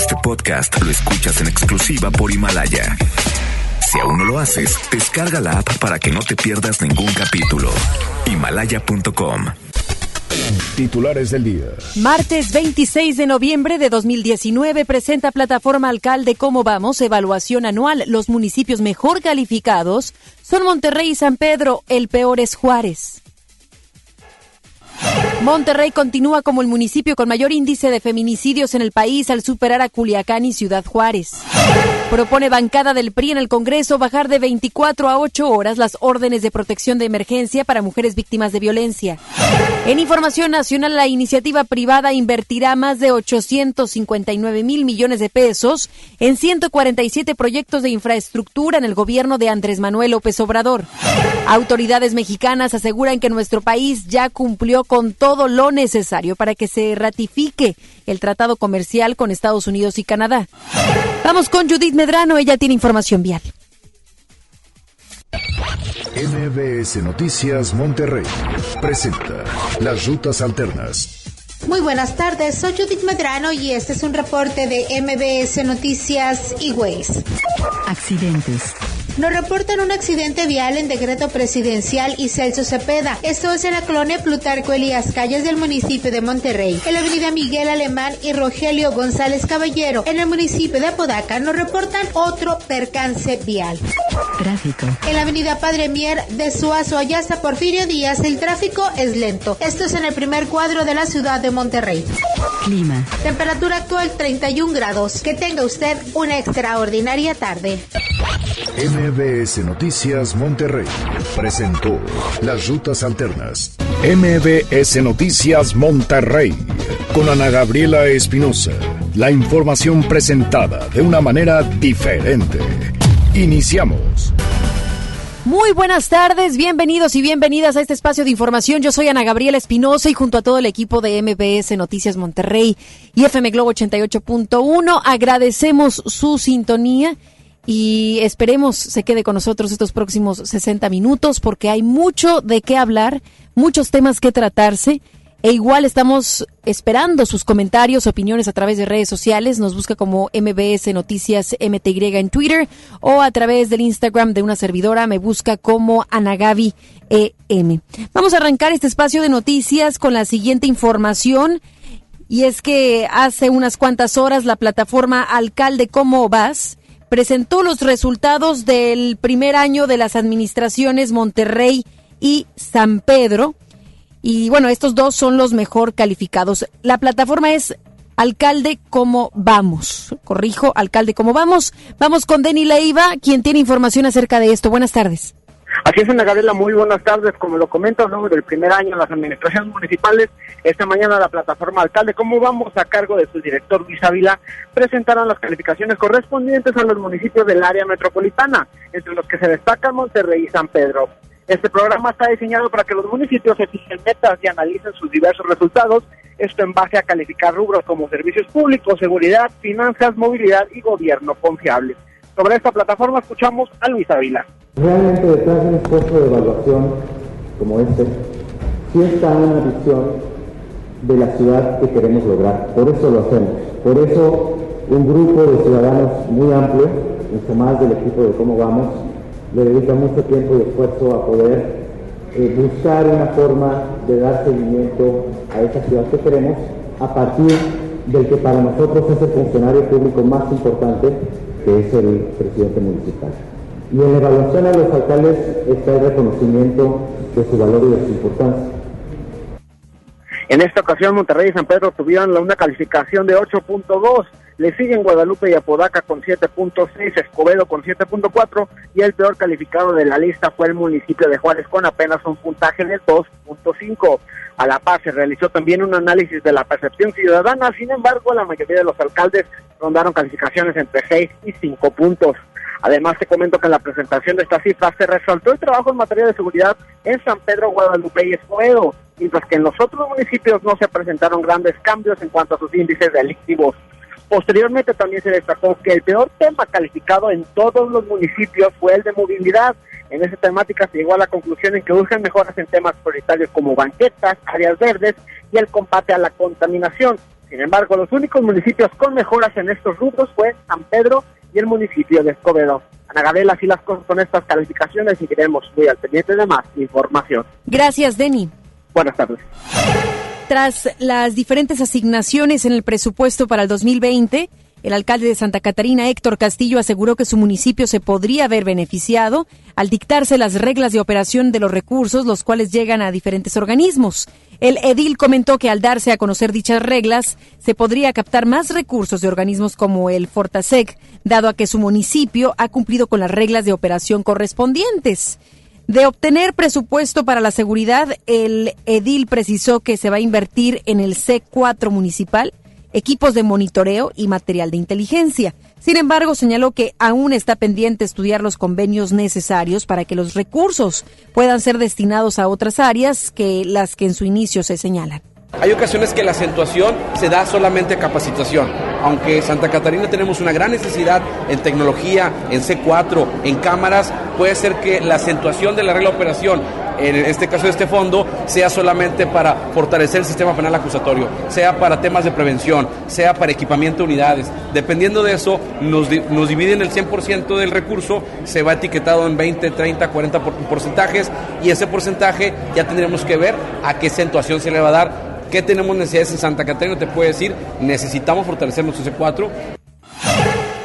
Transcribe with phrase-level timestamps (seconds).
[0.00, 2.96] Este podcast lo escuchas en exclusiva por Himalaya.
[3.86, 7.70] Si aún no lo haces, descarga la app para que no te pierdas ningún capítulo.
[8.24, 9.44] Himalaya.com.
[10.74, 11.66] Titulares del día.
[11.96, 18.04] Martes 26 de noviembre de 2019 presenta plataforma Alcalde Cómo Vamos, evaluación anual.
[18.06, 23.20] Los municipios mejor calificados son Monterrey y San Pedro, el peor es Juárez.
[25.42, 29.80] Monterrey continúa como el municipio con mayor índice de feminicidios en el país al superar
[29.80, 31.32] a Culiacán y Ciudad Juárez.
[32.10, 36.42] Propone bancada del PRI en el Congreso bajar de 24 a 8 horas las órdenes
[36.42, 39.18] de protección de emergencia para mujeres víctimas de violencia.
[39.86, 45.88] En información nacional, la iniciativa privada invertirá más de 859 mil millones de pesos
[46.18, 50.84] en 147 proyectos de infraestructura en el gobierno de Andrés Manuel López Obrador.
[51.46, 56.94] Autoridades mexicanas aseguran que nuestro país ya cumplió con todo lo necesario para que se
[56.94, 57.76] ratifique
[58.06, 60.48] el tratado comercial con Estados Unidos y Canadá.
[61.24, 63.42] Vamos con Judith Medrano, ella tiene información vial.
[66.16, 68.24] MBS Noticias Monterrey
[68.80, 69.44] presenta
[69.80, 71.20] Las Rutas Alternas.
[71.66, 76.72] Muy buenas tardes, soy Judith Medrano y este es un reporte de MBS Noticias y
[76.72, 77.22] Ways.
[77.86, 78.74] Accidentes.
[79.20, 83.18] Nos reportan un accidente vial en decreto presidencial y Celso Cepeda.
[83.22, 86.80] Esto es en la colonia Plutarco Elías Calles del municipio de Monterrey.
[86.86, 91.54] En la avenida Miguel Alemán y Rogelio González Caballero, en el municipio de Apodaca, nos
[91.54, 93.78] reportan otro percance vial.
[94.38, 94.86] Tráfico.
[95.06, 99.58] En la avenida Padre Mier de Suazo allá hasta Porfirio Díaz, el tráfico es lento.
[99.60, 102.06] Esto es en el primer cuadro de la ciudad de Monterrey.
[102.64, 103.04] Clima.
[103.22, 105.20] Temperatura actual 31 grados.
[105.20, 107.78] Que tenga usted una extraordinaria tarde.
[109.10, 110.86] MBS Noticias Monterrey
[111.34, 111.98] presentó
[112.42, 113.76] Las Rutas Alternas.
[114.04, 116.54] MBS Noticias Monterrey
[117.12, 118.70] con Ana Gabriela Espinosa.
[119.16, 122.60] La información presentada de una manera diferente.
[123.34, 124.32] Iniciamos.
[125.44, 128.80] Muy buenas tardes, bienvenidos y bienvenidas a este espacio de información.
[128.80, 132.76] Yo soy Ana Gabriela Espinosa y junto a todo el equipo de MBS Noticias Monterrey
[133.16, 137.16] y FM Globo 88.1 agradecemos su sintonía
[137.70, 142.76] y esperemos se quede con nosotros estos próximos 60 minutos porque hay mucho de qué
[142.76, 143.22] hablar,
[143.54, 145.00] muchos temas que tratarse.
[145.44, 149.60] E igual estamos esperando sus comentarios, opiniones a través de redes sociales.
[149.60, 152.68] Nos busca como MBS Noticias MTY en Twitter
[153.00, 156.74] o a través del Instagram de una servidora me busca como Anagavi
[157.08, 157.82] EM.
[158.12, 161.62] Vamos a arrancar este espacio de noticias con la siguiente información.
[162.28, 166.76] Y es que hace unas cuantas horas la plataforma Alcalde ¿Cómo vas?
[167.10, 171.84] Presentó los resultados del primer año de las administraciones Monterrey
[172.20, 173.54] y San Pedro.
[174.22, 176.66] Y bueno, estos dos son los mejor calificados.
[176.82, 177.76] La plataforma es
[178.16, 180.14] Alcalde Cómo Vamos.
[180.24, 181.74] Corrijo, Alcalde Cómo Vamos.
[181.98, 184.70] Vamos con Denny Leiva, quien tiene información acerca de esto.
[184.70, 185.34] Buenas tardes.
[185.84, 187.32] Así es, Ana Gabriela, muy buenas tardes.
[187.38, 190.28] Como lo comento, luego del primer año las administraciones municipales,
[190.62, 194.38] esta mañana la plataforma Alcalde, ¿cómo vamos a cargo de su director Luis Ávila,
[194.74, 199.94] presentaron las calificaciones correspondientes a los municipios del área metropolitana, entre los que se destacan
[199.94, 201.08] Monterrey y San Pedro.
[201.46, 205.46] Este programa está diseñado para que los municipios se fijen metas y analicen sus diversos
[205.48, 206.04] resultados,
[206.38, 211.96] esto en base a calificar rubros como servicios públicos, seguridad, finanzas, movilidad y gobierno confiable.
[212.36, 214.46] Sobre esta plataforma escuchamos a Luis Ávila.
[214.76, 216.86] Realmente detrás de un esfuerzo de evaluación
[217.58, 218.04] como este,
[218.92, 220.30] sí está una visión
[221.02, 222.68] de la ciudad que queremos lograr.
[222.74, 223.50] Por eso lo hacemos.
[223.84, 224.56] Por eso
[224.88, 226.88] un grupo de ciudadanos muy amplio,
[227.32, 228.88] mucho más del equipo de cómo vamos,
[229.54, 231.80] le dedica mucho tiempo y esfuerzo a poder
[232.34, 236.56] eh, buscar una forma de dar seguimiento a esa ciudad que queremos
[237.00, 237.52] a partir
[238.06, 241.08] del que para nosotros es el funcionario público más importante,
[241.64, 243.30] que es el presidente municipal.
[243.92, 245.36] Y en la evaluación a los alcaldes
[245.68, 247.00] está el reconocimiento
[247.34, 248.79] de su valor y de su importancia.
[250.50, 254.26] En esta ocasión Monterrey y San Pedro tuvieron una calificación de 8.2,
[254.58, 258.66] le siguen Guadalupe y Apodaca con 7.6, Escobedo con 7.4
[258.96, 262.34] y el peor calificado de la lista fue el municipio de Juárez con apenas un
[262.34, 264.18] puntaje de 2.5.
[264.56, 268.44] A la paz se realizó también un análisis de la percepción ciudadana, sin embargo la
[268.44, 269.46] mayoría de los alcaldes
[269.80, 272.36] rondaron calificaciones entre 6 y 5 puntos.
[272.82, 275.96] Además, te comento que en la presentación de estas cifras se resaltó el trabajo en
[275.96, 280.62] materia de seguridad en San Pedro, Guadalupe y Escobedo, mientras que en los otros municipios
[280.62, 283.76] no se presentaron grandes cambios en cuanto a sus índices delictivos.
[284.30, 289.02] Posteriormente también se destacó que el peor tema calificado en todos los municipios fue el
[289.02, 289.74] de movilidad.
[290.08, 293.50] En esa temática se llegó a la conclusión en que buscan mejoras en temas prioritarios
[293.50, 295.16] como banquetas, áreas verdes
[295.52, 297.18] y el combate a la contaminación.
[297.48, 301.24] Sin embargo, los únicos municipios con mejoras en estos rubros fue San Pedro
[301.54, 302.82] y el municipio de Escobedo.
[303.08, 306.64] Ana Gabriela, así las cosas con estas calificaciones y queremos muy al pendiente de más
[306.76, 307.44] información.
[307.66, 308.48] Gracias, Denny.
[308.94, 309.40] Buenas tardes.
[310.48, 314.50] Tras las diferentes asignaciones en el presupuesto para el 2020,
[314.82, 319.46] el alcalde de Santa Catarina, Héctor Castillo, aseguró que su municipio se podría haber beneficiado
[319.76, 324.26] al dictarse las reglas de operación de los recursos, los cuales llegan a diferentes organismos.
[324.60, 329.22] El edil comentó que al darse a conocer dichas reglas, se podría captar más recursos
[329.22, 333.64] de organismos como el Fortasec, dado a que su municipio ha cumplido con las reglas
[333.64, 335.38] de operación correspondientes.
[335.86, 341.00] De obtener presupuesto para la seguridad, el edil precisó que se va a invertir en
[341.00, 342.52] el C4 municipal
[342.92, 345.54] equipos de monitoreo y material de inteligencia.
[345.80, 351.06] Sin embargo, señaló que aún está pendiente estudiar los convenios necesarios para que los recursos
[351.32, 355.22] puedan ser destinados a otras áreas que las que en su inicio se señalan.
[355.58, 358.70] Hay ocasiones que la acentuación se da solamente capacitación.
[359.02, 364.76] Aunque Santa Catarina tenemos una gran necesidad en tecnología, en C4, en cámaras, puede ser
[364.80, 366.62] que la acentuación de la regla de operación,
[367.00, 371.78] en este caso de este fondo, sea solamente para fortalecer el sistema penal acusatorio, sea
[371.78, 374.50] para temas de prevención, sea para equipamiento de unidades.
[374.72, 379.70] Dependiendo de eso, nos, nos dividen el 100% del recurso, se va etiquetado en 20,
[379.70, 381.30] 30, 40 porcentajes
[381.62, 385.30] y ese porcentaje ya tendremos que ver a qué acentuación se le va a dar
[385.50, 386.96] ¿Qué tenemos necesidades en Santa Catarina?
[386.96, 389.79] Te puede decir, necesitamos fortalecer nuestro C4.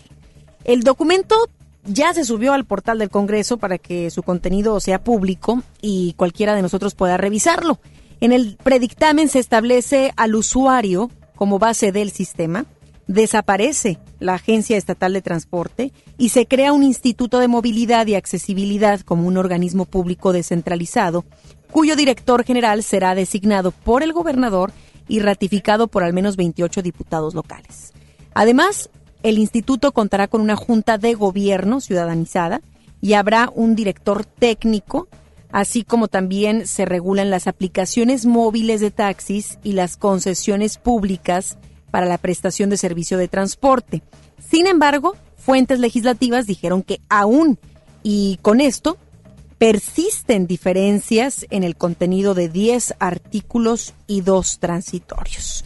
[0.66, 1.38] El documento
[1.86, 6.56] ya se subió al portal del Congreso para que su contenido sea público y cualquiera
[6.56, 7.80] de nosotros pueda revisarlo.
[8.20, 12.66] En el predictamen se establece al usuario como base del sistema,
[13.10, 19.00] desaparece la Agencia Estatal de Transporte y se crea un Instituto de Movilidad y Accesibilidad
[19.00, 21.26] como un organismo público descentralizado,
[21.72, 24.72] cuyo director general será designado por el gobernador
[25.08, 27.94] y ratificado por al menos 28 diputados locales.
[28.36, 28.92] Además,
[29.24, 32.62] el instituto contará con una junta de gobierno ciudadanizada
[33.02, 35.08] y habrá un director técnico,
[35.52, 41.58] así como también se regulan las aplicaciones móviles de taxis y las concesiones públicas
[41.90, 44.02] para la prestación de servicio de transporte.
[44.50, 47.58] Sin embargo, fuentes legislativas dijeron que aún
[48.04, 48.98] y con esto
[49.58, 55.66] persisten diferencias en el contenido de 10 artículos y dos transitorios.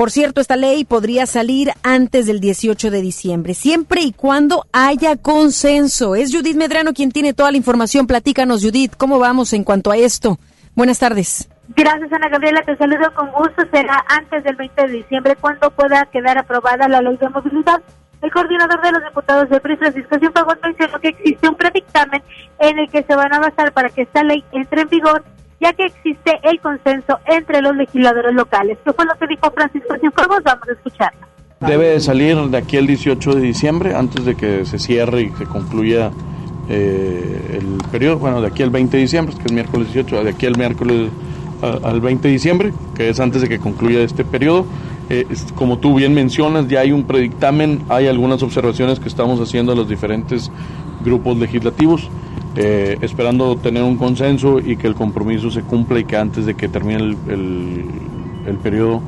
[0.00, 5.16] Por cierto, esta ley podría salir antes del 18 de diciembre, siempre y cuando haya
[5.16, 6.14] consenso.
[6.14, 8.06] Es Judith Medrano quien tiene toda la información.
[8.06, 10.38] Platícanos, Judith, ¿cómo vamos en cuanto a esto?
[10.74, 11.49] Buenas tardes.
[11.76, 12.62] Gracias, Ana Gabriela.
[12.62, 13.62] Te saludo con gusto.
[13.72, 17.80] Será antes del 20 de diciembre cuando pueda quedar aprobada la ley de movilidad.
[18.22, 22.22] El coordinador de los diputados del PRI, Francisco Cienfuegos, mencionó que existe un predictamen
[22.58, 25.24] en el que se van a basar para que esta ley entre en vigor,
[25.58, 28.76] ya que existe el consenso entre los legisladores locales.
[28.84, 30.42] ¿Qué fue lo que dijo Francisco Cienfuegos?
[30.42, 31.26] Vamos a escucharlo.
[31.60, 35.46] Debe salir de aquí el 18 de diciembre, antes de que se cierre y se
[35.46, 36.10] concluya
[36.68, 38.18] eh, el periodo.
[38.18, 41.10] Bueno, de aquí al 20 de diciembre, que es miércoles 18, de aquí al miércoles
[41.62, 44.66] al 20 de diciembre, que es antes de que concluya este periodo.
[45.08, 45.26] Eh,
[45.56, 49.74] como tú bien mencionas, ya hay un predictamen, hay algunas observaciones que estamos haciendo a
[49.74, 50.50] los diferentes
[51.04, 52.08] grupos legislativos,
[52.56, 56.54] eh, esperando tener un consenso y que el compromiso se cumpla y que antes de
[56.54, 57.84] que termine el,
[58.46, 59.00] el, periodo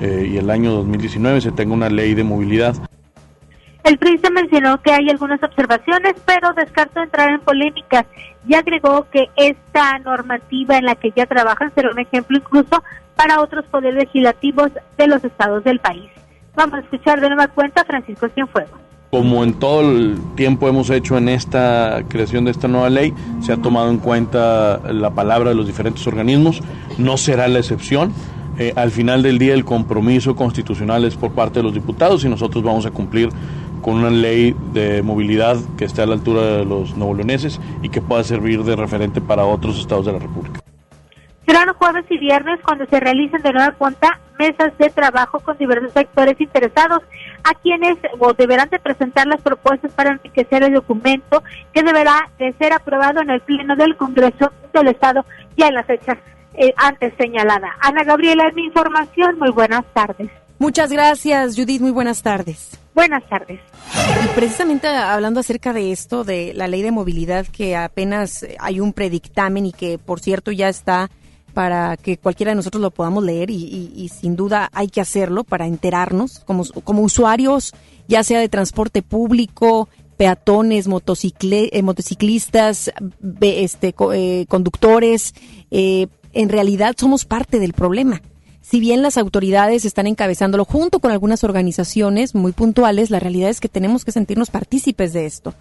[0.00, 2.74] eh, y el año 2019 se tenga una ley de movilidad.
[3.84, 8.06] El príncipe mencionó que hay algunas observaciones, pero descartó entrar en polémicas
[8.48, 12.82] y agregó que esta normativa en la que ya trabajan será un ejemplo incluso
[13.14, 16.10] para otros poderes legislativos de los estados del país.
[16.56, 18.80] Vamos a escuchar de nueva cuenta a Francisco Cienfuegos.
[19.10, 23.12] Como en todo el tiempo hemos hecho en esta creación de esta nueva ley,
[23.42, 26.62] se ha tomado en cuenta la palabra de los diferentes organismos,
[26.96, 28.12] no será la excepción.
[28.56, 32.28] Eh, al final del día el compromiso constitucional es por parte de los diputados y
[32.28, 33.28] nosotros vamos a cumplir
[33.84, 38.00] con una ley de movilidad que esté a la altura de los leoneses y que
[38.00, 40.60] pueda servir de referente para otros estados de la República.
[41.46, 45.92] Serán jueves y viernes cuando se realicen de nueva cuenta mesas de trabajo con diversos
[45.92, 47.00] sectores interesados,
[47.44, 47.98] a quienes
[48.38, 51.42] deberán de presentar las propuestas para enriquecer el documento
[51.74, 55.26] que deberá de ser aprobado en el Pleno del Congreso del Estado
[55.58, 56.16] ya en las fechas
[56.54, 57.76] eh, antes señalada.
[57.82, 59.38] Ana Gabriela, es mi información.
[59.38, 60.30] Muy buenas tardes.
[60.58, 61.80] Muchas gracias, Judith.
[61.80, 62.78] Muy buenas tardes.
[62.94, 63.60] Buenas tardes.
[64.24, 68.92] Y precisamente hablando acerca de esto, de la ley de movilidad, que apenas hay un
[68.92, 71.10] predictamen y que, por cierto, ya está
[71.54, 75.66] para que cualquiera de nosotros lo podamos leer y, sin duda hay que hacerlo para
[75.66, 77.72] enterarnos como, como usuarios,
[78.08, 82.92] ya sea de transporte público, peatones, eh, motociclistas,
[83.40, 85.34] este, eh, conductores.
[85.70, 88.20] Eh, en realidad somos parte del problema
[88.64, 93.60] si bien las autoridades están encabezándolo junto con algunas organizaciones muy puntuales, la realidad es
[93.60, 95.54] que tenemos que sentirnos partícipes de esto.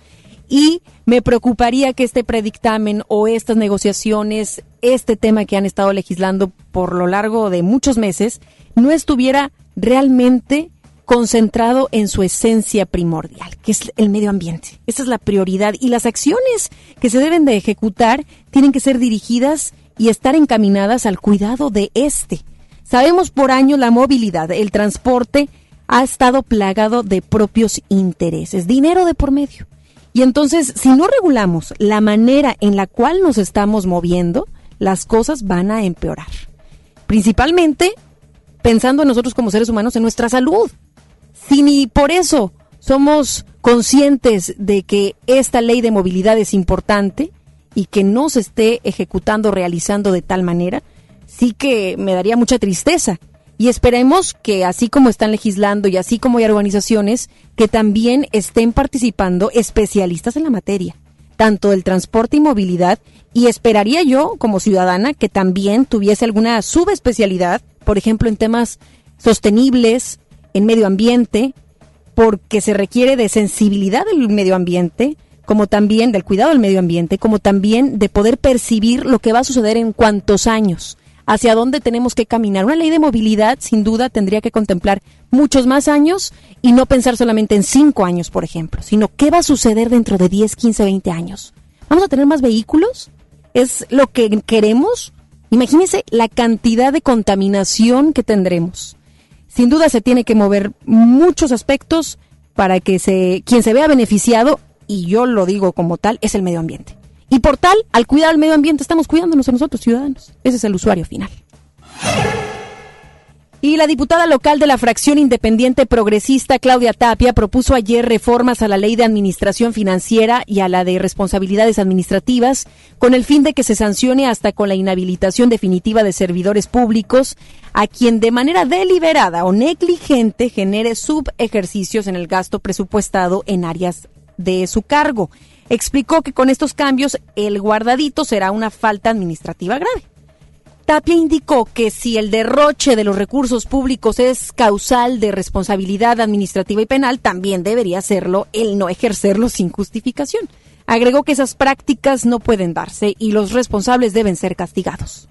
[0.49, 6.51] y me preocuparía que este predictamen o estas negociaciones, este tema que han estado legislando
[6.71, 8.41] por lo largo de muchos meses,
[8.75, 10.69] no estuviera realmente
[11.05, 14.79] concentrado en su esencia primordial, que es el medio ambiente.
[14.85, 16.69] Esa es la prioridad y las acciones
[16.99, 21.89] que se deben de ejecutar tienen que ser dirigidas y estar encaminadas al cuidado de
[21.93, 22.41] este.
[22.83, 25.49] Sabemos por años la movilidad, el transporte
[25.87, 29.67] ha estado plagado de propios intereses, dinero de por medio.
[30.13, 34.47] Y entonces, si no regulamos la manera en la cual nos estamos moviendo,
[34.79, 36.27] las cosas van a empeorar.
[37.07, 37.93] Principalmente
[38.63, 40.71] pensando en nosotros como seres humanos, en nuestra salud.
[41.33, 47.31] Si ni por eso somos conscientes de que esta ley de movilidad es importante
[47.75, 50.81] y que no se esté ejecutando, realizando de tal manera,
[51.37, 53.19] sí que me daría mucha tristeza.
[53.57, 58.73] Y esperemos que así como están legislando y así como hay organizaciones, que también estén
[58.73, 60.95] participando especialistas en la materia,
[61.37, 62.99] tanto del transporte y movilidad,
[63.33, 68.79] y esperaría yo como ciudadana que también tuviese alguna subespecialidad, por ejemplo, en temas
[69.17, 70.19] sostenibles,
[70.53, 71.53] en medio ambiente,
[72.15, 77.17] porque se requiere de sensibilidad del medio ambiente, como también del cuidado del medio ambiente,
[77.17, 81.79] como también de poder percibir lo que va a suceder en cuántos años hacia dónde
[81.79, 82.65] tenemos que caminar.
[82.65, 85.01] Una ley de movilidad, sin duda, tendría que contemplar
[85.31, 89.39] muchos más años y no pensar solamente en cinco años, por ejemplo, sino qué va
[89.39, 91.53] a suceder dentro de 10, 15, 20 años.
[91.89, 93.09] ¿Vamos a tener más vehículos?
[93.53, 95.13] ¿Es lo que queremos?
[95.49, 98.97] Imagínense la cantidad de contaminación que tendremos.
[99.47, 102.17] Sin duda se tiene que mover muchos aspectos
[102.55, 106.41] para que se, quien se vea beneficiado, y yo lo digo como tal, es el
[106.41, 106.97] medio ambiente.
[107.33, 110.33] Y por tal, al cuidar el medio ambiente, estamos cuidándonos a nosotros, ciudadanos.
[110.43, 111.31] Ese es el usuario final.
[113.59, 118.67] Y la diputada local de la fracción independiente progresista, Claudia Tapia, propuso ayer reformas a
[118.67, 122.67] la ley de administración financiera y a la de responsabilidades administrativas,
[122.99, 127.35] con el fin de que se sancione hasta con la inhabilitación definitiva de servidores públicos
[127.73, 134.07] a quien de manera deliberada o negligente genere subejercicios en el gasto presupuestado en áreas
[134.37, 135.31] de su cargo
[135.69, 140.03] explicó que con estos cambios el guardadito será una falta administrativa grave.
[140.85, 146.81] Tapia indicó que si el derroche de los recursos públicos es causal de responsabilidad administrativa
[146.81, 150.49] y penal, también debería serlo el no ejercerlo sin justificación.
[150.85, 155.29] Agregó que esas prácticas no pueden darse y los responsables deben ser castigados.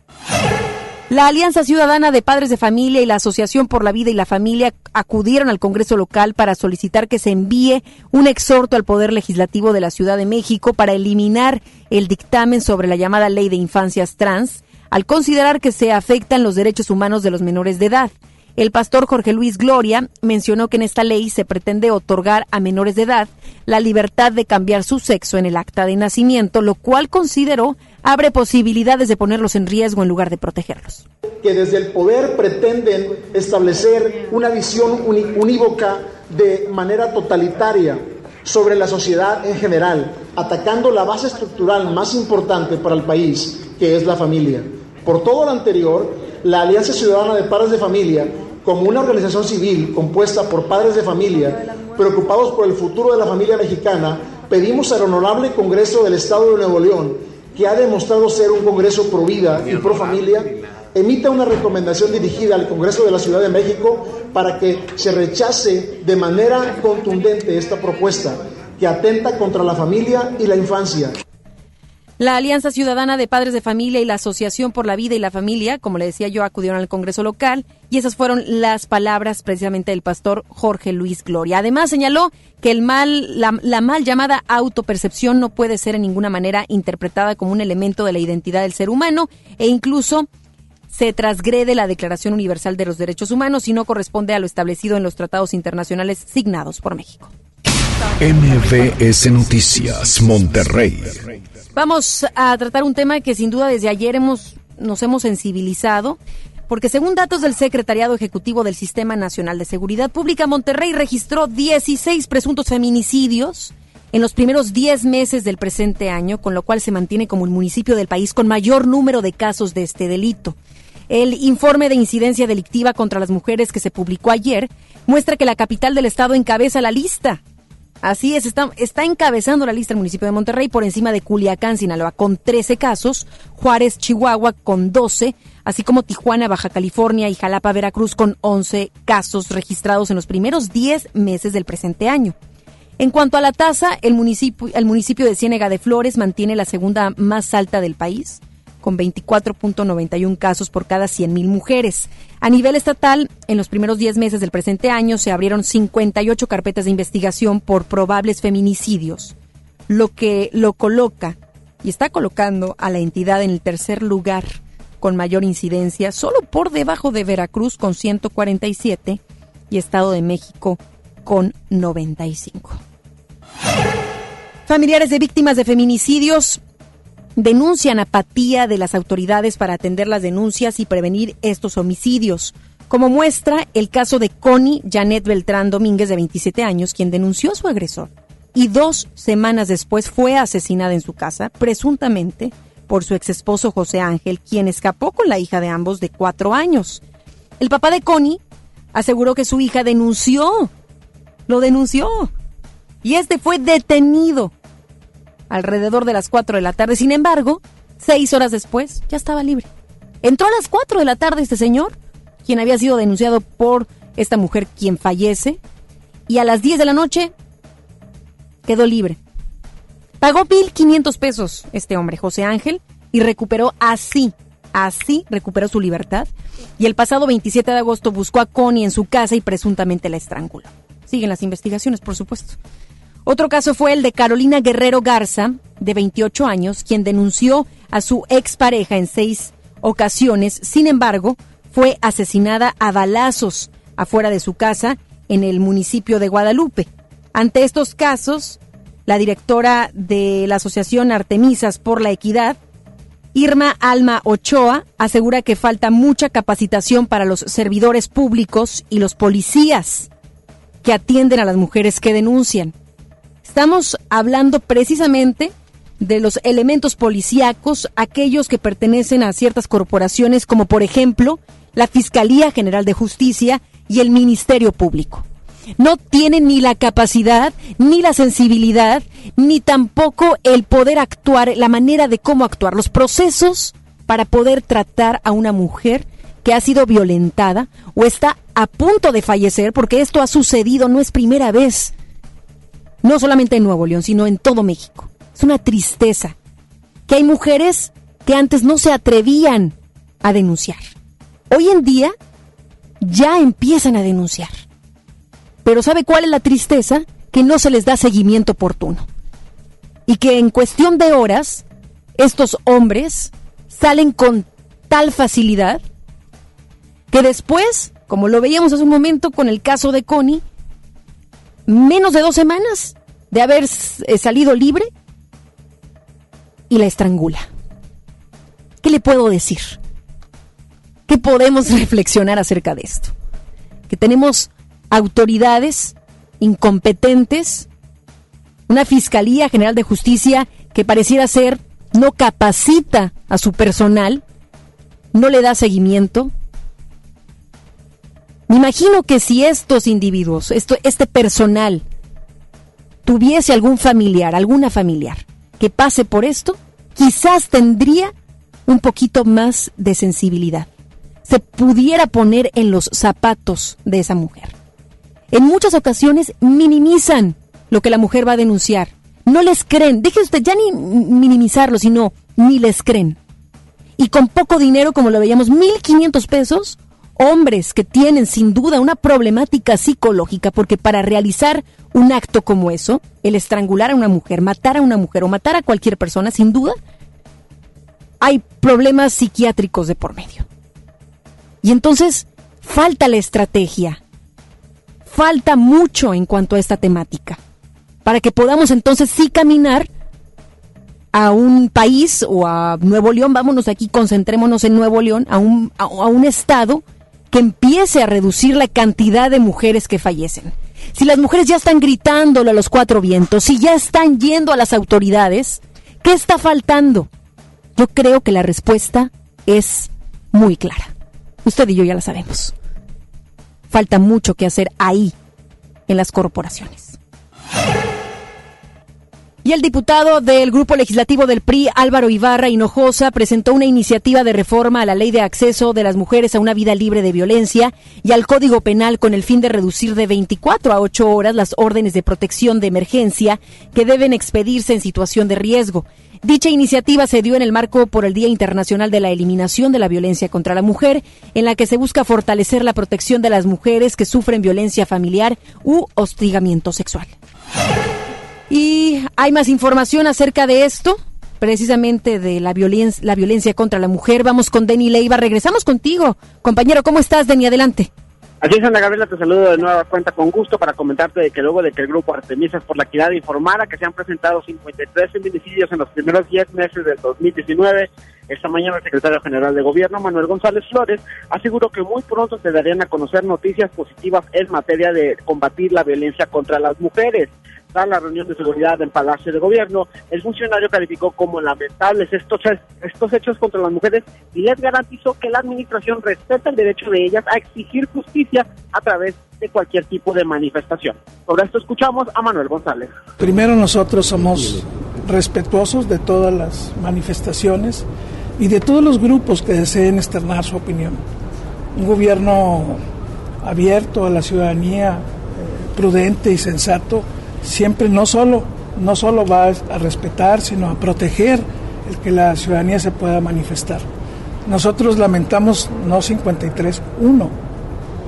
[1.12, 4.25] La Alianza Ciudadana de Padres de Familia y la Asociación por la Vida y la
[4.25, 9.75] Familia acudieron al Congreso local para solicitar que se envíe un exhorto al Poder Legislativo
[9.75, 14.16] de la Ciudad de México para eliminar el dictamen sobre la llamada Ley de Infancias
[14.16, 18.11] Trans, al considerar que se afectan los derechos humanos de los menores de edad.
[18.57, 22.94] El pastor Jorge Luis Gloria mencionó que en esta ley se pretende otorgar a menores
[22.94, 23.29] de edad
[23.66, 28.31] la libertad de cambiar su sexo en el acta de nacimiento, lo cual consideró abre
[28.31, 31.07] posibilidades de ponerlos en riesgo en lugar de protegerlos.
[31.43, 37.99] Que desde el poder pretenden establecer una visión unívoca de manera totalitaria
[38.43, 43.97] sobre la sociedad en general, atacando la base estructural más importante para el país, que
[43.97, 44.62] es la familia.
[45.05, 48.27] Por todo lo anterior, la Alianza Ciudadana de Padres de Familia,
[48.65, 53.27] como una organización civil compuesta por padres de familia preocupados por el futuro de la
[53.27, 58.51] familia mexicana, pedimos al Honorable Congreso del Estado de Nuevo León que ha demostrado ser
[58.51, 60.45] un Congreso pro vida y pro familia,
[60.95, 66.01] emita una recomendación dirigida al Congreso de la Ciudad de México para que se rechace
[66.05, 68.35] de manera contundente esta propuesta
[68.79, 71.11] que atenta contra la familia y la infancia.
[72.22, 75.32] La Alianza Ciudadana de Padres de Familia y la Asociación por la Vida y la
[75.32, 79.90] Familia, como le decía yo, acudieron al Congreso local y esas fueron las palabras precisamente
[79.90, 81.58] del pastor Jorge Luis Gloria.
[81.58, 82.30] Además señaló
[82.61, 87.50] que el mal, la, mal llamada autopercepción no puede ser en ninguna manera interpretada como
[87.50, 90.28] un elemento de la identidad del ser humano e incluso
[90.88, 94.96] se transgrede la Declaración Universal de los Derechos Humanos y no corresponde a lo establecido
[94.96, 97.28] en los tratados internacionales signados por México.
[98.20, 101.02] MVS Noticias Monterrey.
[101.74, 106.18] Vamos a tratar un tema que sin duda desde ayer hemos, nos hemos sensibilizado,
[106.68, 112.26] porque según datos del Secretariado Ejecutivo del Sistema Nacional de Seguridad Pública, Monterrey registró 16
[112.26, 113.72] presuntos feminicidios
[114.12, 117.50] en los primeros 10 meses del presente año, con lo cual se mantiene como el
[117.50, 120.54] municipio del país con mayor número de casos de este delito.
[121.08, 124.68] El informe de incidencia delictiva contra las mujeres que se publicó ayer
[125.06, 127.42] muestra que la capital del estado encabeza la lista
[128.03, 132.11] Así es, está, encabezando la lista el municipio de Monterrey por encima de Culiacán, Sinaloa,
[132.11, 138.17] con 13 casos, Juárez, Chihuahua con 12, así como Tijuana, Baja California y Jalapa, Veracruz
[138.17, 142.35] con 11 casos registrados en los primeros 10 meses del presente año.
[142.99, 146.65] En cuanto a la tasa, el municipio, el municipio de Ciénega de Flores mantiene la
[146.65, 148.41] segunda más alta del país,
[148.83, 152.11] con 24.91 casos por cada 100.000 mujeres.
[152.40, 156.85] A nivel estatal, en los primeros 10 meses del presente año se abrieron 58 carpetas
[156.85, 159.37] de investigación por probables feminicidios,
[159.88, 161.38] lo que lo coloca
[161.83, 164.45] y está colocando a la entidad en el tercer lugar
[165.01, 169.21] con mayor incidencia, solo por debajo de Veracruz con 147
[169.71, 170.79] y Estado de México
[171.25, 172.71] con 95.
[174.66, 176.61] Familiares de víctimas de feminicidios
[177.37, 182.55] denuncian apatía de las autoridades para atender las denuncias y prevenir estos homicidios.
[182.88, 187.55] Como muestra el caso de Connie Janet Beltrán Domínguez, de 27 años, quien denunció a
[187.55, 188.11] su agresor
[188.55, 192.53] y dos semanas después fue asesinada en su casa, presuntamente
[192.87, 196.53] por su ex esposo José Ángel, quien escapó con la hija de ambos de cuatro
[196.53, 197.03] años.
[197.61, 198.40] El papá de Connie
[198.92, 200.68] aseguró que su hija denunció,
[201.47, 202.09] lo denunció,
[203.03, 204.53] y este fue detenido
[205.53, 206.97] alrededor de las cuatro de la tarde.
[206.97, 207.61] Sin embargo,
[207.99, 209.67] seis horas después ya estaba libre.
[210.23, 211.93] Entró a las cuatro de la tarde este señor,
[212.45, 213.87] quien había sido denunciado por
[214.17, 215.61] esta mujer quien fallece,
[216.27, 217.33] y a las diez de la noche
[218.65, 219.19] quedó libre.
[220.19, 224.33] Pagó 1.500 pesos este hombre, José Ángel, y recuperó así,
[224.73, 226.27] así recuperó su libertad.
[226.79, 230.17] Y el pasado 27 de agosto buscó a Connie en su casa y presuntamente la
[230.17, 230.69] estranguló.
[231.05, 232.55] Siguen las investigaciones, por supuesto.
[233.24, 238.24] Otro caso fue el de Carolina Guerrero Garza, de 28 años, quien denunció a su
[238.28, 240.58] expareja en seis ocasiones.
[240.62, 241.37] Sin embargo,
[241.70, 246.88] fue asesinada a balazos afuera de su casa en el municipio de Guadalupe.
[247.32, 248.61] Ante estos casos,
[249.06, 252.56] la directora de la Asociación Artemisas por la Equidad,
[253.35, 260.11] Irma Alma Ochoa, asegura que falta mucha capacitación para los servidores públicos y los policías
[260.82, 262.74] que atienden a las mujeres que denuncian.
[263.44, 265.52] Estamos hablando precisamente
[265.98, 271.38] de los elementos policíacos, aquellos que pertenecen a ciertas corporaciones como por ejemplo
[271.74, 275.24] la Fiscalía General de Justicia y el Ministerio Público.
[275.78, 279.02] No tienen ni la capacidad, ni la sensibilidad,
[279.37, 283.74] ni tampoco el poder actuar, la manera de cómo actuar, los procesos
[284.07, 286.07] para poder tratar a una mujer
[286.42, 290.98] que ha sido violentada o está a punto de fallecer, porque esto ha sucedido, no
[291.00, 291.94] es primera vez,
[293.03, 295.09] no solamente en Nuevo León, sino en todo México.
[295.35, 296.37] Es una tristeza
[297.07, 297.93] que hay mujeres
[298.25, 299.73] que antes no se atrevían
[300.23, 300.79] a denunciar.
[301.55, 302.12] Hoy en día
[303.01, 304.49] ya empiezan a denunciar.
[305.65, 307.03] Pero ¿sabe cuál es la tristeza?
[307.31, 309.07] Que no se les da seguimiento oportuno.
[310.07, 311.65] Y que en cuestión de horas,
[312.17, 313.33] estos hombres
[313.69, 314.45] salen con
[314.88, 315.81] tal facilidad
[317.11, 320.43] que después, como lo veíamos hace un momento con el caso de Connie,
[321.66, 322.96] menos de dos semanas
[323.31, 324.85] de haber eh, salido libre
[326.68, 327.38] y la estrangula.
[328.81, 329.61] ¿Qué le puedo decir?
[331.07, 333.11] ¿Qué podemos reflexionar acerca de esto?
[333.88, 334.51] Que tenemos
[334.90, 335.94] autoridades
[336.40, 337.68] incompetentes,
[338.68, 341.59] una Fiscalía General de Justicia que pareciera ser
[341.92, 344.25] no capacita a su personal,
[345.12, 346.31] no le da seguimiento.
[348.53, 351.83] Me imagino que si estos individuos, esto, este personal,
[353.05, 355.19] tuviese algún familiar, alguna familiar
[355.59, 356.57] que pase por esto,
[356.95, 358.12] quizás tendría
[358.67, 360.69] un poquito más de sensibilidad.
[361.23, 364.62] Se pudiera poner en los zapatos de esa mujer
[365.33, 367.35] en muchas ocasiones minimizan
[367.71, 368.88] lo que la mujer va a denunciar.
[369.25, 370.03] No les creen.
[370.03, 373.17] Deje usted ya ni minimizarlo, sino ni les creen.
[373.97, 376.79] Y con poco dinero, como lo veíamos, 1.500 pesos,
[377.14, 383.01] hombres que tienen sin duda una problemática psicológica, porque para realizar un acto como eso,
[383.22, 386.53] el estrangular a una mujer, matar a una mujer o matar a cualquier persona, sin
[386.53, 386.72] duda,
[388.20, 390.46] hay problemas psiquiátricos de por medio.
[391.62, 392.27] Y entonces
[392.61, 394.03] falta la estrategia,
[395.05, 397.38] falta mucho en cuanto a esta temática,
[398.03, 399.88] para que podamos entonces sí caminar
[401.12, 405.70] a un país o a Nuevo León, vámonos aquí, concentrémonos en Nuevo León, a un,
[405.77, 406.83] a, un estado
[407.33, 410.53] que empiece a reducir la cantidad de mujeres que fallecen.
[410.92, 414.57] Si las mujeres ya están gritándolo a los cuatro vientos, si ya están yendo a
[414.57, 415.61] las autoridades,
[416.05, 417.09] ¿qué está faltando?
[417.77, 419.11] Yo creo que la respuesta
[419.47, 419.90] es
[420.31, 420.95] muy clara.
[421.45, 422.55] Usted y yo ya la sabemos
[423.73, 425.12] falta mucho que hacer ahí,
[425.88, 426.91] en las corporaciones.
[429.44, 434.33] Y el diputado del Grupo Legislativo del PRI, Álvaro Ibarra Hinojosa, presentó una iniciativa de
[434.33, 437.74] reforma a la ley de acceso de las mujeres a una vida libre de violencia
[438.05, 441.55] y al Código Penal con el fin de reducir de 24 a 8 horas las
[441.57, 443.40] órdenes de protección de emergencia
[443.74, 445.87] que deben expedirse en situación de riesgo.
[446.22, 449.81] Dicha iniciativa se dio en el marco por el Día Internacional de la Eliminación de
[449.81, 451.02] la Violencia contra la Mujer,
[451.35, 455.37] en la que se busca fortalecer la protección de las mujeres que sufren violencia familiar
[455.64, 457.09] u hostigamiento sexual.
[458.55, 460.99] Y hay más información acerca de esto,
[461.38, 464.25] precisamente de la violencia, la violencia contra la mujer.
[464.25, 465.17] Vamos con Denny Leiva.
[465.17, 466.19] Regresamos contigo.
[466.43, 467.47] Compañero, ¿cómo estás, Denny?
[467.47, 467.93] Adelante.
[468.41, 471.41] Así es, Ana Gabriela, te saludo de nueva cuenta con gusto para comentarte de que
[471.41, 475.12] luego de que el grupo Artemisas por la Equidad informara que se han presentado 53
[475.12, 477.88] feminicidios en los primeros 10 meses del 2019,
[478.29, 482.53] esta mañana el secretario general de Gobierno, Manuel González Flores, aseguró que muy pronto se
[482.53, 487.31] darían a conocer noticias positivas en materia de combatir la violencia contra las mujeres
[487.72, 492.40] tras la reunión de seguridad en Palacio de Gobierno, el funcionario calificó como lamentables estos,
[492.82, 494.04] estos hechos contra las mujeres
[494.35, 498.80] y les garantizó que la administración respeta el derecho de ellas a exigir justicia a
[498.80, 500.96] través de cualquier tipo de manifestación.
[501.26, 502.90] Sobre esto escuchamos a Manuel González.
[503.18, 504.64] Primero nosotros somos
[505.08, 507.85] respetuosos de todas las manifestaciones
[508.38, 510.94] y de todos los grupos que deseen externar su opinión.
[511.76, 512.76] Un gobierno
[513.44, 517.02] abierto a la ciudadanía, eh, prudente y sensato,
[517.42, 518.44] siempre no solo,
[518.81, 521.42] no solo va a respetar, sino a proteger
[521.88, 523.81] el que la ciudadanía se pueda manifestar.
[524.46, 527.31] Nosotros lamentamos no 53, uno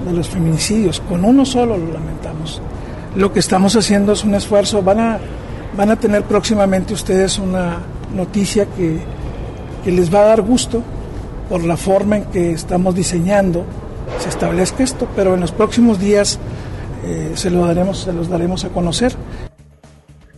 [0.07, 2.61] de los feminicidios, con uno solo lo lamentamos.
[3.15, 5.19] Lo que estamos haciendo es un esfuerzo, van a,
[5.77, 7.79] van a tener próximamente ustedes una
[8.15, 8.99] noticia que,
[9.85, 10.83] que les va a dar gusto
[11.49, 13.65] por la forma en que estamos diseñando
[14.19, 16.39] se establezca esto, pero en los próximos días
[17.05, 19.13] eh, se, lo daremos, se los daremos a conocer.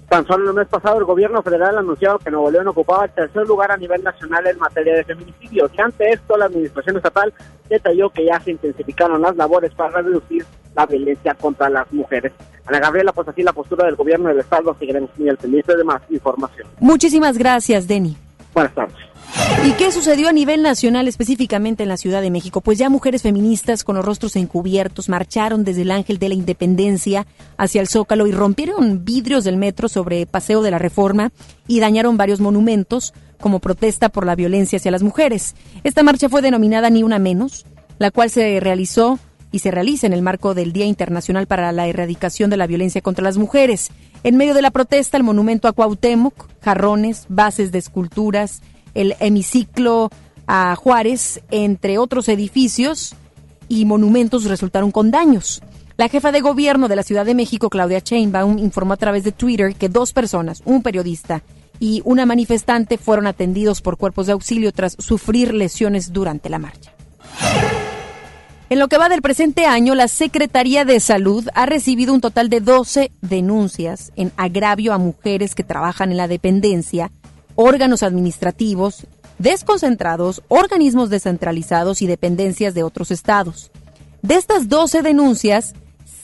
[0.08, 3.46] Tan solo el mes pasado el gobierno federal anunció que Nuevo León ocupaba el tercer
[3.46, 5.70] lugar a nivel nacional en materia de feminicidios.
[5.76, 7.34] Y ante esto, la administración estatal
[7.68, 10.44] detalló que ya se intensificaron las labores para reducir
[10.76, 12.32] la violencia contra las mujeres.
[12.66, 14.76] Ana Gabriela, pues así la postura del gobierno del Estado.
[14.78, 16.68] Seguiremos muy al pendiente de más información.
[16.78, 18.16] Muchísimas gracias, Denny.
[18.54, 19.05] Buenas tardes.
[19.64, 22.60] ¿Y qué sucedió a nivel nacional, específicamente en la Ciudad de México?
[22.60, 27.26] Pues ya mujeres feministas con los rostros encubiertos marcharon desde el Ángel de la Independencia
[27.56, 31.32] hacia el Zócalo y rompieron vidrios del metro sobre Paseo de la Reforma
[31.66, 35.54] y dañaron varios monumentos como protesta por la violencia hacia las mujeres.
[35.84, 37.66] Esta marcha fue denominada Ni Una Menos,
[37.98, 39.18] la cual se realizó
[39.52, 43.00] y se realiza en el marco del Día Internacional para la Erradicación de la Violencia
[43.00, 43.90] contra las Mujeres.
[44.22, 48.62] En medio de la protesta, el monumento a Cuauhtémoc, jarrones, bases de esculturas,
[48.96, 50.10] el hemiciclo
[50.46, 53.14] a Juárez, entre otros edificios
[53.68, 55.62] y monumentos resultaron con daños.
[55.96, 59.32] La jefa de gobierno de la Ciudad de México, Claudia Sheinbaum, informó a través de
[59.32, 61.42] Twitter que dos personas, un periodista
[61.80, 66.92] y una manifestante, fueron atendidos por cuerpos de auxilio tras sufrir lesiones durante la marcha.
[68.68, 72.48] En lo que va del presente año, la Secretaría de Salud ha recibido un total
[72.50, 77.12] de 12 denuncias en agravio a mujeres que trabajan en la dependencia
[77.56, 79.06] órganos administrativos,
[79.38, 83.70] desconcentrados, organismos descentralizados y dependencias de otros estados.
[84.22, 85.74] De estas 12 denuncias,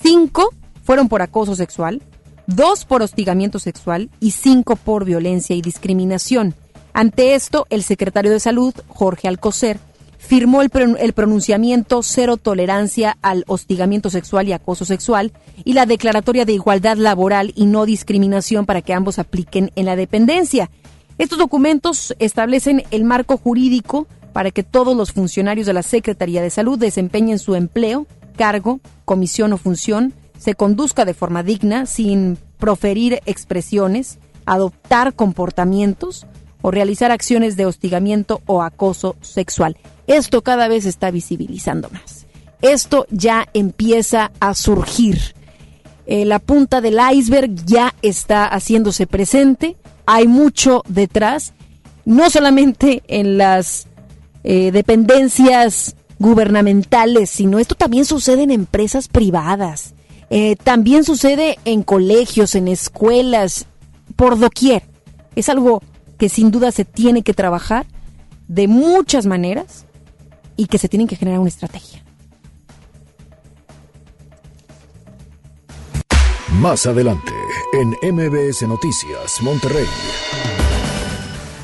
[0.03, 0.51] 5
[0.85, 2.03] fueron por acoso sexual,
[2.47, 6.55] 2 por hostigamiento sexual y 5 por violencia y discriminación.
[6.93, 9.79] Ante esto, el secretario de Salud, Jorge Alcocer,
[10.19, 10.71] firmó el,
[11.13, 15.33] pronunciamiento Cero Tolerancia al Hostigamiento Sexual y Acoso Sexual
[15.65, 19.97] y la Declaratoria de Igualdad Laboral y No Discriminación para que ambos apliquen en la
[19.97, 20.71] dependencia.
[21.23, 26.51] Estos documentos establecen el marco jurídico para que todos los funcionarios de la Secretaría de
[26.51, 33.21] Salud desempeñen su empleo, cargo, comisión o función, se conduzca de forma digna, sin proferir
[33.25, 36.27] expresiones, adoptar comportamientos
[36.61, 39.77] o realizar acciones de hostigamiento o acoso sexual.
[40.09, 42.27] Esto cada vez está visibilizando más.
[42.63, 45.37] Esto ya empieza a surgir.
[46.07, 49.77] Eh, la punta del iceberg ya está haciéndose presente
[50.13, 51.55] hay mucho detrás,
[52.05, 53.87] no solamente en las
[54.45, 59.95] eh, dependencias gubernamentales, sino esto también sucede en empresas privadas,
[60.29, 63.65] eh, también sucede en colegios, en escuelas,
[64.15, 64.83] por doquier.
[65.35, 65.83] Es algo
[66.19, 67.87] que sin duda se tiene que trabajar
[68.49, 69.87] de muchas maneras
[70.59, 72.05] y que se tiene que generar una estrategia.
[76.61, 77.33] Más adelante
[77.73, 79.87] en MBS Noticias, Monterrey.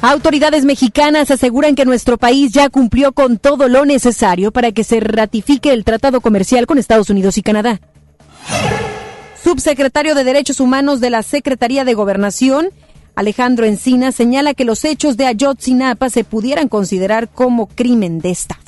[0.01, 5.01] Autoridades mexicanas aseguran que nuestro país ya cumplió con todo lo necesario para que se
[5.01, 7.81] ratifique el tratado comercial con Estados Unidos y Canadá.
[9.43, 12.71] Subsecretario de Derechos Humanos de la Secretaría de Gobernación
[13.19, 18.68] Alejandro Encina señala que los hechos de Ayotzinapa se pudieran considerar como crimen de Estado.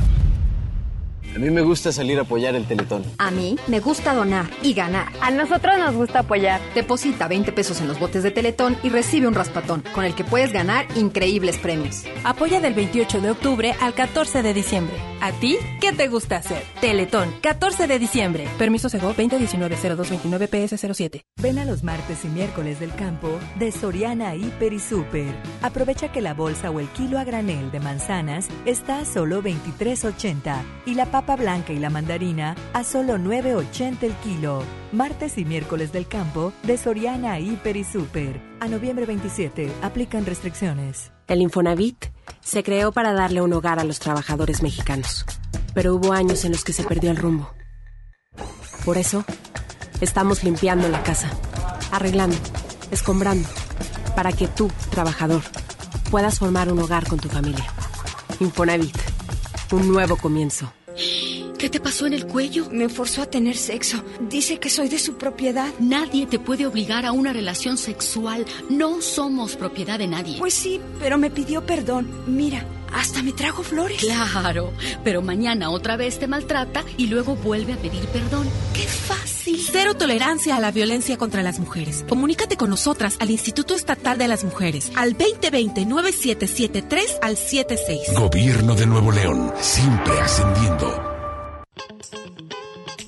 [1.33, 3.03] A mí me gusta salir a apoyar el Teletón.
[3.17, 5.07] A mí me gusta donar y ganar.
[5.21, 6.59] A nosotros nos gusta apoyar.
[6.75, 10.25] Deposita 20 pesos en los botes de Teletón y recibe un raspatón, con el que
[10.25, 12.03] puedes ganar increíbles premios.
[12.25, 14.97] Apoya del 28 de octubre al 14 de diciembre.
[15.21, 16.63] ¿A ti qué te gusta hacer?
[16.81, 18.47] Teletón, 14 de diciembre.
[18.57, 21.23] Permiso Sego 2019-0229 PS07.
[21.41, 25.33] Ven a los martes y miércoles del campo de Soriana Hiper y Super.
[25.61, 30.61] Aprovecha que la bolsa o el kilo a granel de manzanas está a solo 23.80
[30.85, 34.63] y la papa blanca y la mandarina a solo 9.80 el kilo.
[34.91, 38.41] Martes y miércoles del campo de Soriana Hiper y Super.
[38.59, 41.11] A noviembre 27 aplican restricciones.
[41.27, 42.07] El Infonavit
[42.41, 45.25] se creó para darle un hogar a los trabajadores mexicanos,
[45.73, 47.49] pero hubo años en los que se perdió el rumbo.
[48.83, 49.23] Por eso,
[50.01, 51.29] estamos limpiando la casa,
[51.91, 52.35] arreglando,
[52.89, 53.47] escombrando,
[54.15, 55.43] para que tú, trabajador,
[56.09, 57.65] puedas formar un hogar con tu familia.
[58.39, 58.97] Infonavit,
[59.71, 60.73] un nuevo comienzo.
[61.61, 62.67] ¿Qué te pasó en el cuello?
[62.71, 64.03] Me forzó a tener sexo.
[64.19, 65.71] Dice que soy de su propiedad.
[65.77, 68.47] Nadie te puede obligar a una relación sexual.
[68.71, 70.39] No somos propiedad de nadie.
[70.39, 72.09] Pues sí, pero me pidió perdón.
[72.25, 73.99] Mira, hasta me trajo flores.
[73.99, 78.49] Claro, pero mañana otra vez te maltrata y luego vuelve a pedir perdón.
[78.73, 79.63] ¡Qué fácil!
[79.71, 82.03] Cero tolerancia a la violencia contra las mujeres.
[82.09, 88.17] Comunícate con nosotras al Instituto Estatal de las Mujeres al 2020-9773 al 76.
[88.17, 91.20] Gobierno de Nuevo León, siempre ascendiendo.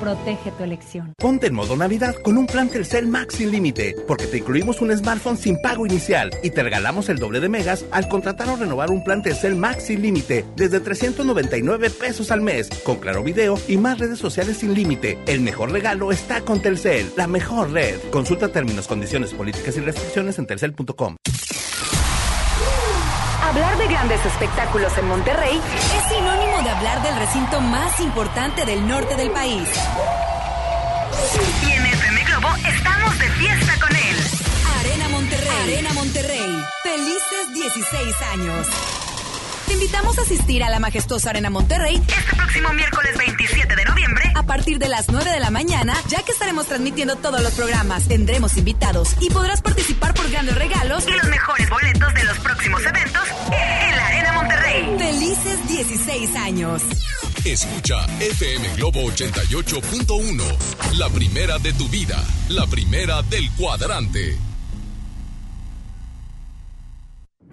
[0.00, 1.14] Protege tu elección.
[1.18, 4.96] Ponte en modo Navidad con un plan Telcel Max sin límite, porque te incluimos un
[4.96, 8.90] smartphone sin pago inicial y te regalamos el doble de megas al contratar o renovar
[8.90, 13.76] un plan Telcel Max sin límite desde 399 pesos al mes, con claro video y
[13.76, 15.18] más redes sociales sin límite.
[15.26, 17.98] El mejor regalo está con Telcel, la mejor red.
[18.10, 21.16] Consulta términos, condiciones, políticas y restricciones en telcel.com.
[23.42, 25.60] Hablar de grandes espectáculos en Monterrey
[25.96, 29.68] es sinónimo de hablar del recinto más importante del norte del país.
[31.66, 34.16] Y en FM Globo estamos de fiesta con él.
[34.80, 35.62] Arena Monterrey.
[35.64, 36.64] Arena Monterrey.
[36.82, 39.03] Felices 16 años.
[39.66, 44.32] Te invitamos a asistir a la majestuosa Arena Monterrey este próximo miércoles 27 de noviembre
[44.34, 48.06] a partir de las 9 de la mañana, ya que estaremos transmitiendo todos los programas.
[48.06, 52.82] Tendremos invitados y podrás participar por grandes regalos y los mejores boletos de los próximos
[52.84, 54.96] eventos en la Arena Monterrey.
[54.98, 56.82] Felices 16 años.
[57.44, 64.53] Escucha FM Globo 88.1, la primera de tu vida, la primera del cuadrante.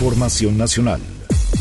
[0.00, 1.19] Información nacional.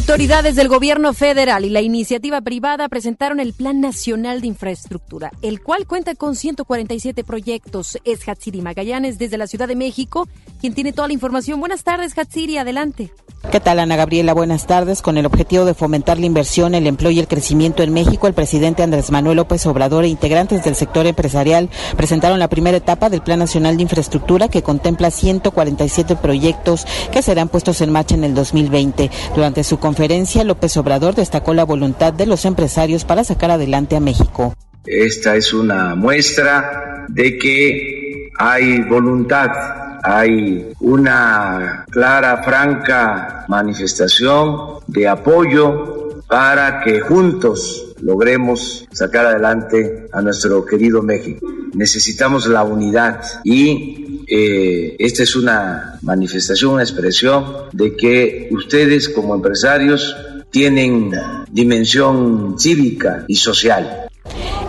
[0.09, 5.61] Autoridades del gobierno federal y la iniciativa privada presentaron el Plan Nacional de Infraestructura, el
[5.61, 7.99] cual cuenta con 147 proyectos.
[8.05, 10.27] Es Hatsiri Magallanes desde la Ciudad de México,
[10.59, 11.59] quien tiene toda la información.
[11.59, 13.11] Buenas tardes, Hatsiri, adelante.
[13.51, 14.33] ¿Qué tal, Ana Gabriela?
[14.33, 15.01] Buenas tardes.
[15.01, 18.33] Con el objetivo de fomentar la inversión, el empleo y el crecimiento en México, el
[18.33, 23.21] presidente Andrés Manuel López Obrador e integrantes del sector empresarial presentaron la primera etapa del
[23.21, 28.35] Plan Nacional de Infraestructura que contempla 147 proyectos que serán puestos en marcha en el
[28.35, 29.09] 2020.
[29.35, 29.98] Durante su conferencia,
[30.45, 34.53] López Obrador destacó la voluntad de los empresarios para sacar adelante a México.
[34.85, 39.51] Esta es una muestra de que hay voluntad
[40.03, 50.65] hay una clara, franca manifestación de apoyo para que juntos logremos sacar adelante a nuestro
[50.65, 51.47] querido México.
[51.73, 59.35] Necesitamos la unidad y eh, esta es una manifestación, una expresión de que ustedes como
[59.35, 60.15] empresarios
[60.51, 61.11] tienen
[61.51, 64.08] dimensión cívica y social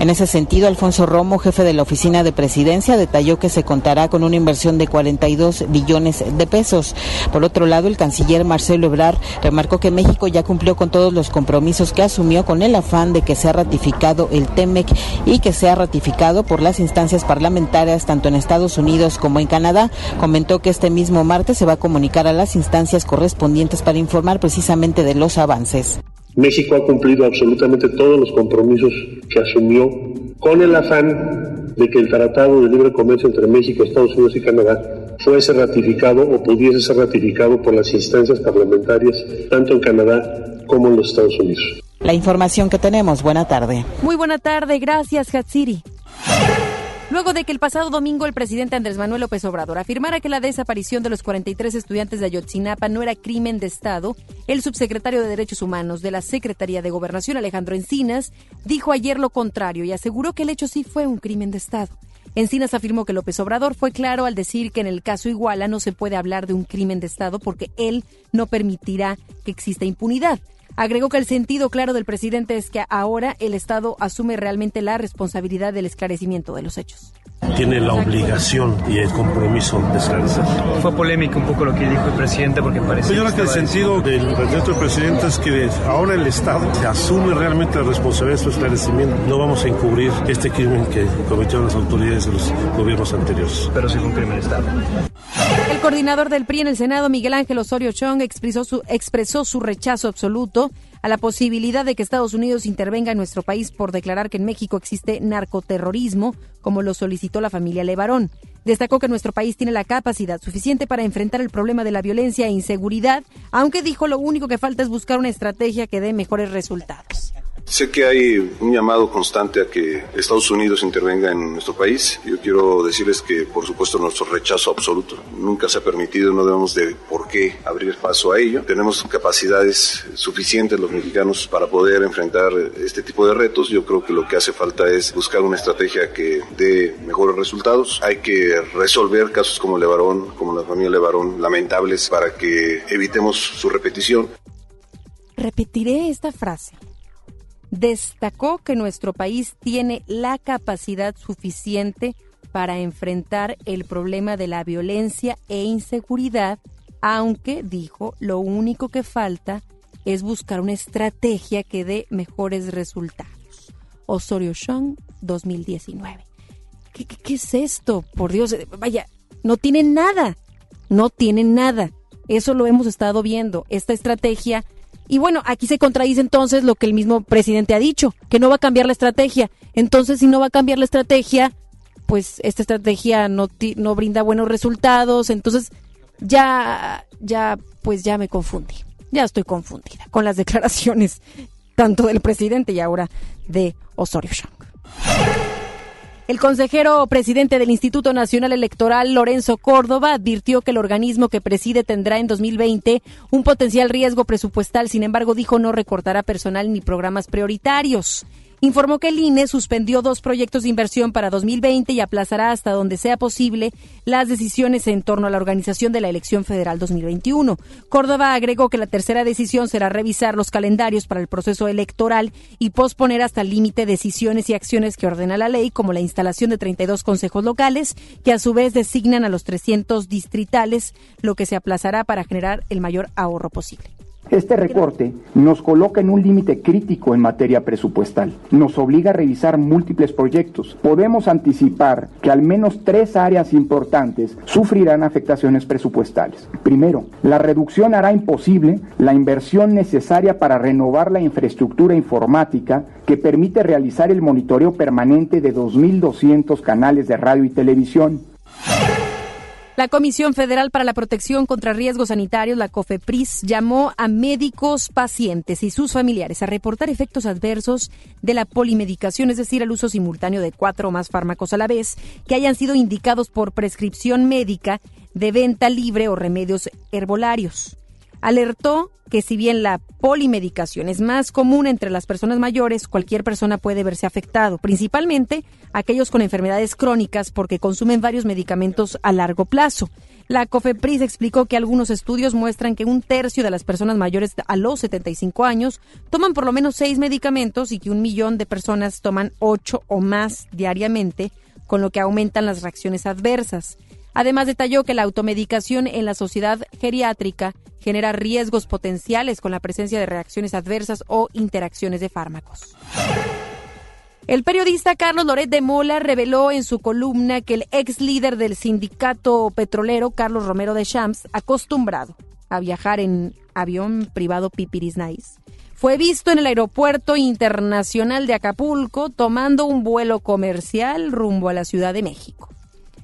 [0.01, 4.09] en ese sentido, Alfonso Romo, jefe de la oficina de presidencia, detalló que se contará
[4.09, 6.97] con una inversión de 42 billones de pesos.
[7.31, 11.29] Por otro lado, el canciller Marcelo Ebrard remarcó que México ya cumplió con todos los
[11.29, 14.87] compromisos que asumió con el afán de que sea ratificado el TEMEC
[15.27, 19.91] y que sea ratificado por las instancias parlamentarias tanto en Estados Unidos como en Canadá.
[20.19, 24.41] Comentó que este mismo martes se va a comunicar a las instancias correspondientes para informar
[24.41, 26.01] precisamente de los avances.
[26.41, 28.93] México ha cumplido absolutamente todos los compromisos
[29.29, 29.91] que asumió
[30.39, 34.41] con el afán de que el Tratado de Libre Comercio entre México, Estados Unidos y
[34.41, 34.83] Canadá
[35.23, 40.97] fuese ratificado o pudiese ser ratificado por las instancias parlamentarias tanto en Canadá como en
[40.97, 41.63] los Estados Unidos.
[42.01, 43.23] La información que tenemos.
[43.23, 43.85] Buena tarde.
[44.03, 44.79] Muy buena tarde.
[44.79, 45.83] Gracias, Hatsiri.
[47.21, 50.41] Luego de que el pasado domingo el presidente Andrés Manuel López Obrador afirmara que la
[50.41, 54.17] desaparición de los 43 estudiantes de Ayotzinapa no era crimen de Estado,
[54.47, 58.33] el subsecretario de Derechos Humanos de la Secretaría de Gobernación, Alejandro Encinas,
[58.65, 61.95] dijo ayer lo contrario y aseguró que el hecho sí fue un crimen de Estado.
[62.37, 65.79] Encinas afirmó que López Obrador fue claro al decir que en el caso Iguala no
[65.79, 68.03] se puede hablar de un crimen de Estado porque él
[68.33, 70.41] no permitirá que exista impunidad.
[70.77, 74.99] Agregó que el sentido claro del presidente es que ahora el Estado asume realmente la
[74.99, 77.13] responsabilidad del esclarecimiento de los hechos
[77.57, 80.45] tiene la obligación y el compromiso de esclarecer.
[80.83, 83.15] Fue polémico un poco lo que dijo el presidente porque parece...
[83.15, 87.35] Yo creo que el sentido del, del presidente es que ahora el Estado se asume
[87.35, 89.17] realmente la responsabilidad de su esclarecimiento.
[89.29, 93.71] No vamos a encubrir este crimen que cometieron las autoridades de los gobiernos anteriores.
[93.73, 94.65] Pero sí fue un crimen de Estado.
[95.71, 99.61] El coordinador del PRI en el Senado, Miguel Ángel Osorio Chong, expresó su, expresó su
[99.61, 100.71] rechazo absoluto
[101.03, 104.45] a la posibilidad de que Estados Unidos intervenga en nuestro país por declarar que en
[104.45, 108.31] México existe narcoterrorismo, como lo solicitó la familia Levarón.
[108.65, 112.47] Destacó que nuestro país tiene la capacidad suficiente para enfrentar el problema de la violencia
[112.47, 116.51] e inseguridad, aunque dijo lo único que falta es buscar una estrategia que dé mejores
[116.51, 117.33] resultados.
[117.71, 122.21] Sé que hay un llamado constante a que Estados Unidos intervenga en nuestro país.
[122.25, 126.75] Yo quiero decirles que, por supuesto, nuestro rechazo absoluto nunca se ha permitido, no debemos
[126.75, 128.65] de por qué abrir paso a ello.
[128.65, 132.53] Tenemos capacidades suficientes los mexicanos para poder enfrentar
[132.85, 133.69] este tipo de retos.
[133.69, 138.01] Yo creo que lo que hace falta es buscar una estrategia que dé mejores resultados.
[138.03, 143.71] Hay que resolver casos como Levarón, como la familia Levarón, lamentables, para que evitemos su
[143.71, 144.29] repetición.
[145.37, 146.75] Repetiré esta frase
[147.71, 152.17] destacó que nuestro país tiene la capacidad suficiente
[152.53, 156.59] para enfrentar el problema de la violencia e inseguridad,
[157.01, 159.63] aunque, dijo, lo único que falta
[160.05, 163.73] es buscar una estrategia que dé mejores resultados.
[164.07, 166.25] Osorio Chong 2019.
[166.93, 168.05] ¿Qué, es esto?
[168.15, 169.07] Por Dios, vaya,
[169.43, 170.37] no tienen nada,
[170.89, 171.91] no tienen nada.
[172.27, 173.65] Eso lo hemos estado viendo.
[173.69, 174.65] Esta estrategia
[175.11, 178.49] y bueno, aquí se contradice entonces lo que el mismo presidente ha dicho, que no
[178.49, 179.51] va a cambiar la estrategia.
[179.75, 181.53] Entonces, si no va a cambiar la estrategia,
[182.07, 185.31] pues esta estrategia no, no brinda buenos resultados.
[185.31, 185.73] Entonces,
[186.21, 188.77] ya, ya, pues ya me confundí.
[189.11, 191.21] Ya estoy confundida con las declaraciones
[191.75, 193.11] tanto del presidente y ahora
[193.49, 195.50] de Osorio Chong.
[196.31, 201.83] El consejero presidente del Instituto Nacional Electoral, Lorenzo Córdoba, advirtió que el organismo que preside
[201.83, 203.03] tendrá en 2020
[203.33, 208.27] un potencial riesgo presupuestal, sin embargo dijo no recortará personal ni programas prioritarios
[208.61, 212.97] informó que el INE suspendió dos proyectos de inversión para 2020 y aplazará hasta donde
[212.97, 213.73] sea posible
[214.05, 217.59] las decisiones en torno a la organización de la elección federal 2021.
[217.89, 222.71] Córdoba agregó que la tercera decisión será revisar los calendarios para el proceso electoral y
[222.71, 226.59] posponer hasta el límite decisiones y acciones que ordena la ley, como la instalación de
[226.59, 231.57] 32 consejos locales, que a su vez designan a los 300 distritales, lo que se
[231.57, 234.00] aplazará para generar el mayor ahorro posible.
[234.31, 238.33] Este recorte nos coloca en un límite crítico en materia presupuestal.
[238.53, 240.77] Nos obliga a revisar múltiples proyectos.
[240.81, 246.49] Podemos anticipar que al menos tres áreas importantes sufrirán afectaciones presupuestales.
[246.63, 253.65] Primero, la reducción hará imposible la inversión necesaria para renovar la infraestructura informática que permite
[253.65, 258.21] realizar el monitoreo permanente de 2.200 canales de radio y televisión.
[259.81, 265.63] La Comisión Federal para la Protección contra Riesgos Sanitarios, la COFEPRIS, llamó a médicos, pacientes
[265.63, 270.43] y sus familiares a reportar efectos adversos de la polimedicación, es decir, el uso simultáneo
[270.43, 271.97] de cuatro o más fármacos a la vez,
[272.29, 274.83] que hayan sido indicados por prescripción médica
[275.15, 277.80] de venta libre o remedios herbolarios
[278.21, 283.59] alertó que si bien la polimedicación es más común entre las personas mayores, cualquier persona
[283.59, 289.91] puede verse afectado, principalmente aquellos con enfermedades crónicas porque consumen varios medicamentos a largo plazo.
[290.29, 294.57] La COFEPRIS explicó que algunos estudios muestran que un tercio de las personas mayores a
[294.57, 299.01] los 75 años toman por lo menos seis medicamentos y que un millón de personas
[299.01, 301.33] toman ocho o más diariamente,
[301.67, 303.77] con lo que aumentan las reacciones adversas.
[304.15, 309.99] Además, detalló que la automedicación en la sociedad geriátrica genera riesgos potenciales con la presencia
[309.99, 312.77] de reacciones adversas o interacciones de fármacos.
[314.27, 318.55] El periodista Carlos Loret de Mola reveló en su columna que el ex líder del
[318.55, 322.15] sindicato petrolero, Carlos Romero de Champs, acostumbrado
[322.49, 325.41] a viajar en avión privado Pipiris Nice,
[325.75, 331.65] fue visto en el aeropuerto internacional de Acapulco tomando un vuelo comercial rumbo a la
[331.65, 332.51] Ciudad de México.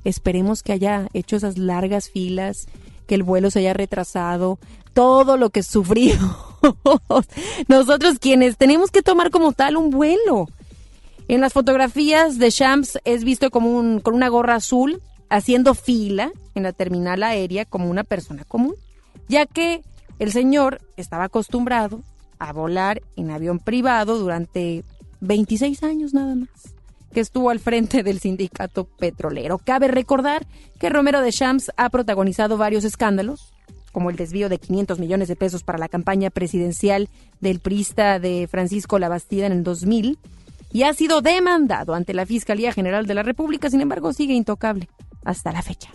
[0.06, 2.68] Esperemos que haya hecho esas largas filas,
[3.08, 4.60] que el vuelo se haya retrasado,
[4.92, 6.36] todo lo que sufrimos.
[7.68, 10.46] Nosotros quienes tenemos que tomar como tal un vuelo.
[11.26, 16.30] En las fotografías de Shams es visto como un, con una gorra azul haciendo fila
[16.54, 18.76] en la terminal aérea como una persona común,
[19.28, 19.82] ya que
[20.20, 22.00] el señor estaba acostumbrado
[22.38, 24.84] a volar en avión privado durante
[25.18, 26.75] 26 años nada más
[27.12, 29.58] que estuvo al frente del sindicato petrolero.
[29.58, 30.46] Cabe recordar
[30.78, 33.52] que Romero de Champs ha protagonizado varios escándalos,
[33.92, 37.08] como el desvío de 500 millones de pesos para la campaña presidencial
[37.40, 40.18] del prista de Francisco Labastida en el 2000,
[40.72, 44.88] y ha sido demandado ante la Fiscalía General de la República, sin embargo sigue intocable
[45.24, 45.90] hasta la fecha.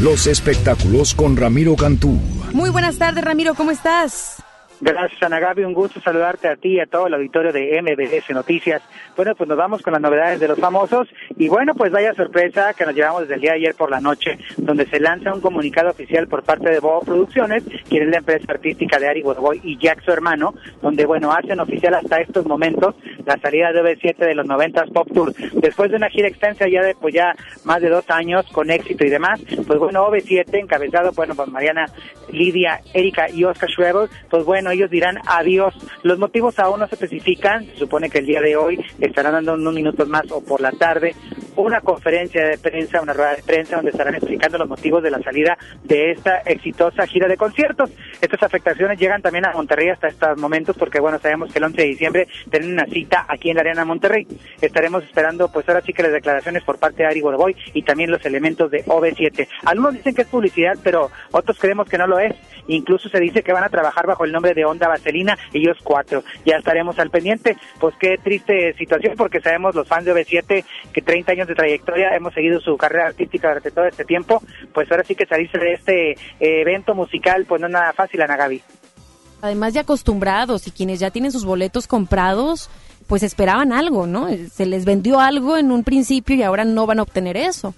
[0.00, 2.18] Los espectáculos con Ramiro Cantú.
[2.52, 4.42] Muy buenas tardes, Ramiro, ¿cómo estás?
[4.84, 5.64] Gracias, Ana Gaby.
[5.64, 8.82] Un gusto saludarte a ti y a todo el auditorio de MBS Noticias.
[9.16, 11.08] Bueno, pues nos vamos con las novedades de los famosos.
[11.38, 14.02] Y bueno, pues vaya sorpresa que nos llevamos desde el día de ayer por la
[14.02, 18.18] noche, donde se lanza un comunicado oficial por parte de Bobo Producciones, quien es la
[18.18, 22.44] empresa artística de Ari Boy y Jack, su hermano, donde, bueno, hacen oficial hasta estos
[22.44, 25.32] momentos la salida de OV7 de los 90 Pop Tour.
[25.62, 29.06] Después de una gira extensa ya de, pues ya más de dos años con éxito
[29.06, 31.86] y demás, pues bueno, OV7, encabezado, bueno, por Mariana,
[32.30, 35.74] Lidia, Erika y Oscar Schweber, pues bueno, ellos dirán adiós.
[36.02, 39.54] Los motivos aún no se especifican, se supone que el día de hoy estarán dando
[39.54, 41.14] unos minutos más o por la tarde
[41.56, 45.20] una conferencia de prensa, una rueda de prensa donde estarán explicando los motivos de la
[45.22, 47.90] salida de esta exitosa gira de conciertos.
[48.20, 51.82] Estas afectaciones llegan también a Monterrey hasta estos momentos porque bueno, sabemos que el 11
[51.82, 54.26] de diciembre tienen una cita aquí en la Arena Monterrey.
[54.60, 58.10] Estaremos esperando pues ahora sí que las declaraciones por parte de Ari Borboy y también
[58.10, 59.48] los elementos de OV7.
[59.64, 62.34] Algunos dicen que es publicidad, pero otros creemos que no lo es.
[62.66, 66.24] Incluso se dice que van a trabajar bajo el nombre de Onda Vaselina, ellos cuatro.
[66.44, 67.56] Ya estaremos al pendiente.
[67.78, 72.14] Pues qué triste situación porque sabemos los fans de OV7 que 30 años de trayectoria
[72.14, 74.42] hemos seguido su carrera artística durante todo este tiempo.
[74.72, 76.16] Pues ahora sí que salirse de este eh,
[76.60, 78.62] evento musical pues no es nada fácil, Ana Gaby.
[79.42, 82.70] Además de acostumbrados y quienes ya tienen sus boletos comprados,
[83.06, 84.28] pues esperaban algo, ¿no?
[84.50, 87.74] Se les vendió algo en un principio y ahora no van a obtener eso.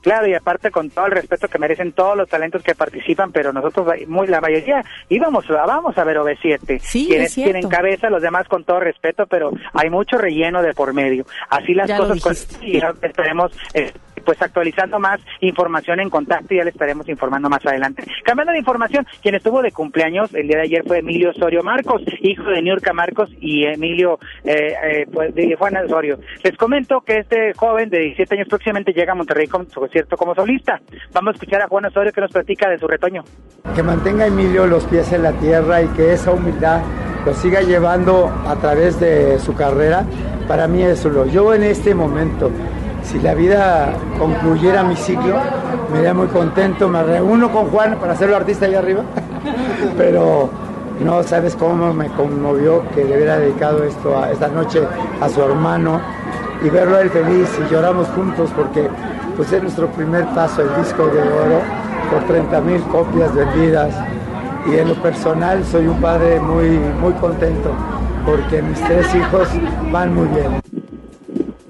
[0.00, 3.52] Claro, y aparte con todo el respeto que merecen todos los talentos que participan, pero
[3.52, 6.78] nosotros, muy la mayoría, íbamos, vamos a ver OV7.
[6.80, 10.94] Sí, quienes tienen cabeza, los demás con todo respeto, pero hay mucho relleno de por
[10.94, 11.26] medio.
[11.48, 12.34] Así las cosas, con,
[12.66, 13.92] y esperemos eh,
[14.24, 18.04] pues actualizando más información en contacto y ya le estaremos informando más adelante.
[18.24, 22.02] Cambiando de información, quien estuvo de cumpleaños el día de ayer fue Emilio Osorio Marcos,
[22.20, 26.18] hijo de Niurka Marcos y Emilio eh, eh, pues, de Juan Osorio.
[26.42, 29.80] Les comento que este joven de 17 años próximamente llega a Monterrey con su
[30.16, 30.80] como solista.
[31.12, 33.24] Vamos a escuchar a Juan Osorio que nos platica de su retoño.
[33.74, 36.82] Que mantenga Emilio los pies en la tierra y que esa humildad
[37.24, 40.04] lo siga llevando a través de su carrera,
[40.48, 41.26] para mí es lo.
[41.26, 42.50] Yo en este momento,
[43.02, 45.36] si la vida concluyera mi ciclo,
[45.92, 49.02] me iría muy contento, me reúno con Juan para hacerlo artista allá arriba,
[49.96, 50.50] pero
[51.04, 54.82] no sabes cómo me conmovió que le hubiera dedicado esto esta noche
[55.20, 56.00] a su hermano
[56.62, 58.88] y verlo a él feliz y lloramos juntos porque
[59.36, 61.60] pues es nuestro primer paso, el disco de oro,
[62.10, 63.94] por 30 mil copias vendidas
[64.70, 66.68] y en lo personal soy un padre muy,
[67.00, 67.72] muy contento
[68.26, 69.48] porque mis tres hijos
[69.90, 70.69] van muy bien.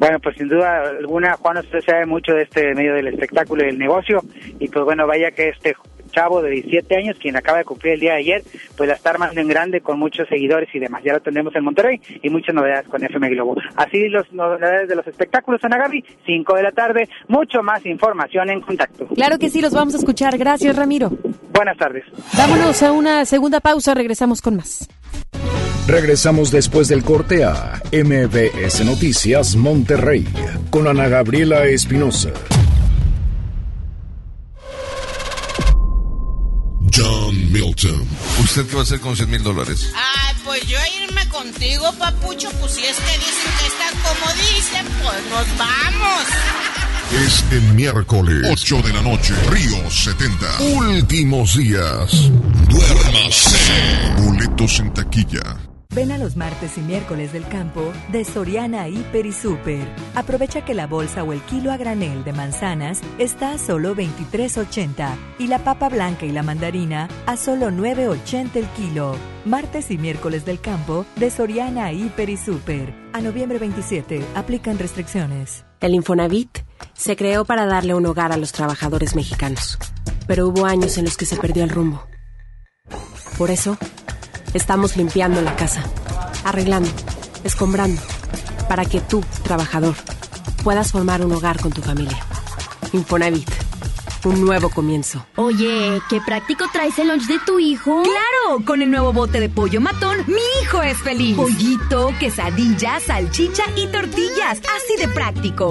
[0.00, 3.66] Bueno, pues sin duda alguna, Juan, usted sabe mucho de este medio del espectáculo y
[3.66, 4.22] del negocio,
[4.58, 5.76] y pues bueno, vaya que este
[6.10, 8.42] chavo de 17 años, quien acaba de cumplir el día de ayer,
[8.78, 11.02] pues la está armando en grande con muchos seguidores y demás.
[11.04, 13.56] Ya lo tenemos en Monterrey y muchas novedades con FM Globo.
[13.76, 18.48] Así las novedades de los espectáculos, Ana Gaby, 5 de la tarde, mucho más información
[18.48, 19.06] en contacto.
[19.08, 20.38] Claro que sí, los vamos a escuchar.
[20.38, 21.10] Gracias, Ramiro.
[21.52, 22.04] Buenas tardes.
[22.38, 24.88] Vámonos a una segunda pausa, regresamos con más.
[25.90, 30.24] Regresamos después del corte a MBS Noticias Monterrey
[30.70, 32.30] con Ana Gabriela Espinosa.
[36.94, 38.06] John Milton.
[38.38, 39.92] ¿Usted qué va a hacer con 100 mil dólares?
[39.96, 44.86] Ay, pues yo irme contigo, papucho, pues si es que dicen que están como dicen,
[45.02, 46.24] pues nos vamos.
[47.26, 50.62] Es el miércoles, 8 de la noche, Río 70.
[50.76, 52.30] Últimos días.
[52.68, 53.58] Duérmase.
[54.18, 55.69] Boletos en taquilla.
[55.92, 59.88] Ven a los martes y miércoles del campo de Soriana Hiper y Super.
[60.14, 65.16] Aprovecha que la bolsa o el kilo a granel de manzanas está a solo 23.80
[65.40, 69.16] y la papa blanca y la mandarina a solo 9.80 el kilo.
[69.44, 72.94] Martes y miércoles del campo de Soriana Hiper y Super.
[73.12, 75.64] A noviembre 27 aplican restricciones.
[75.80, 76.60] El Infonavit
[76.92, 79.76] se creó para darle un hogar a los trabajadores mexicanos,
[80.28, 82.06] pero hubo años en los que se perdió el rumbo.
[83.36, 83.78] Por eso,
[84.54, 85.82] estamos limpiando la casa,
[86.44, 86.90] arreglando,
[87.44, 88.00] escombrando,
[88.68, 89.94] para que tú, trabajador,
[90.62, 92.18] puedas formar un hogar con tu familia.
[92.92, 93.48] Infonavit,
[94.24, 95.24] un nuevo comienzo.
[95.36, 98.02] Oye, qué práctico traes el lunch de tu hijo.
[98.02, 98.64] ¡Claro!
[98.64, 101.36] Con el nuevo bote de pollo matón, mi hijo es feliz.
[101.36, 104.58] Pollito, quesadilla, salchicha y tortillas.
[104.58, 105.70] Así de práctico.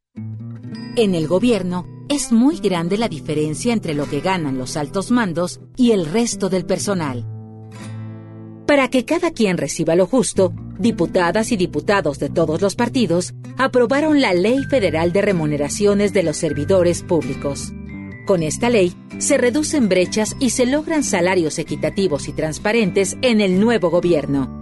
[1.01, 5.59] En el gobierno es muy grande la diferencia entre lo que ganan los altos mandos
[5.75, 7.25] y el resto del personal.
[8.67, 14.21] Para que cada quien reciba lo justo, diputadas y diputados de todos los partidos aprobaron
[14.21, 17.73] la Ley Federal de Remuneraciones de los Servidores Públicos.
[18.27, 23.59] Con esta ley, se reducen brechas y se logran salarios equitativos y transparentes en el
[23.59, 24.60] nuevo gobierno.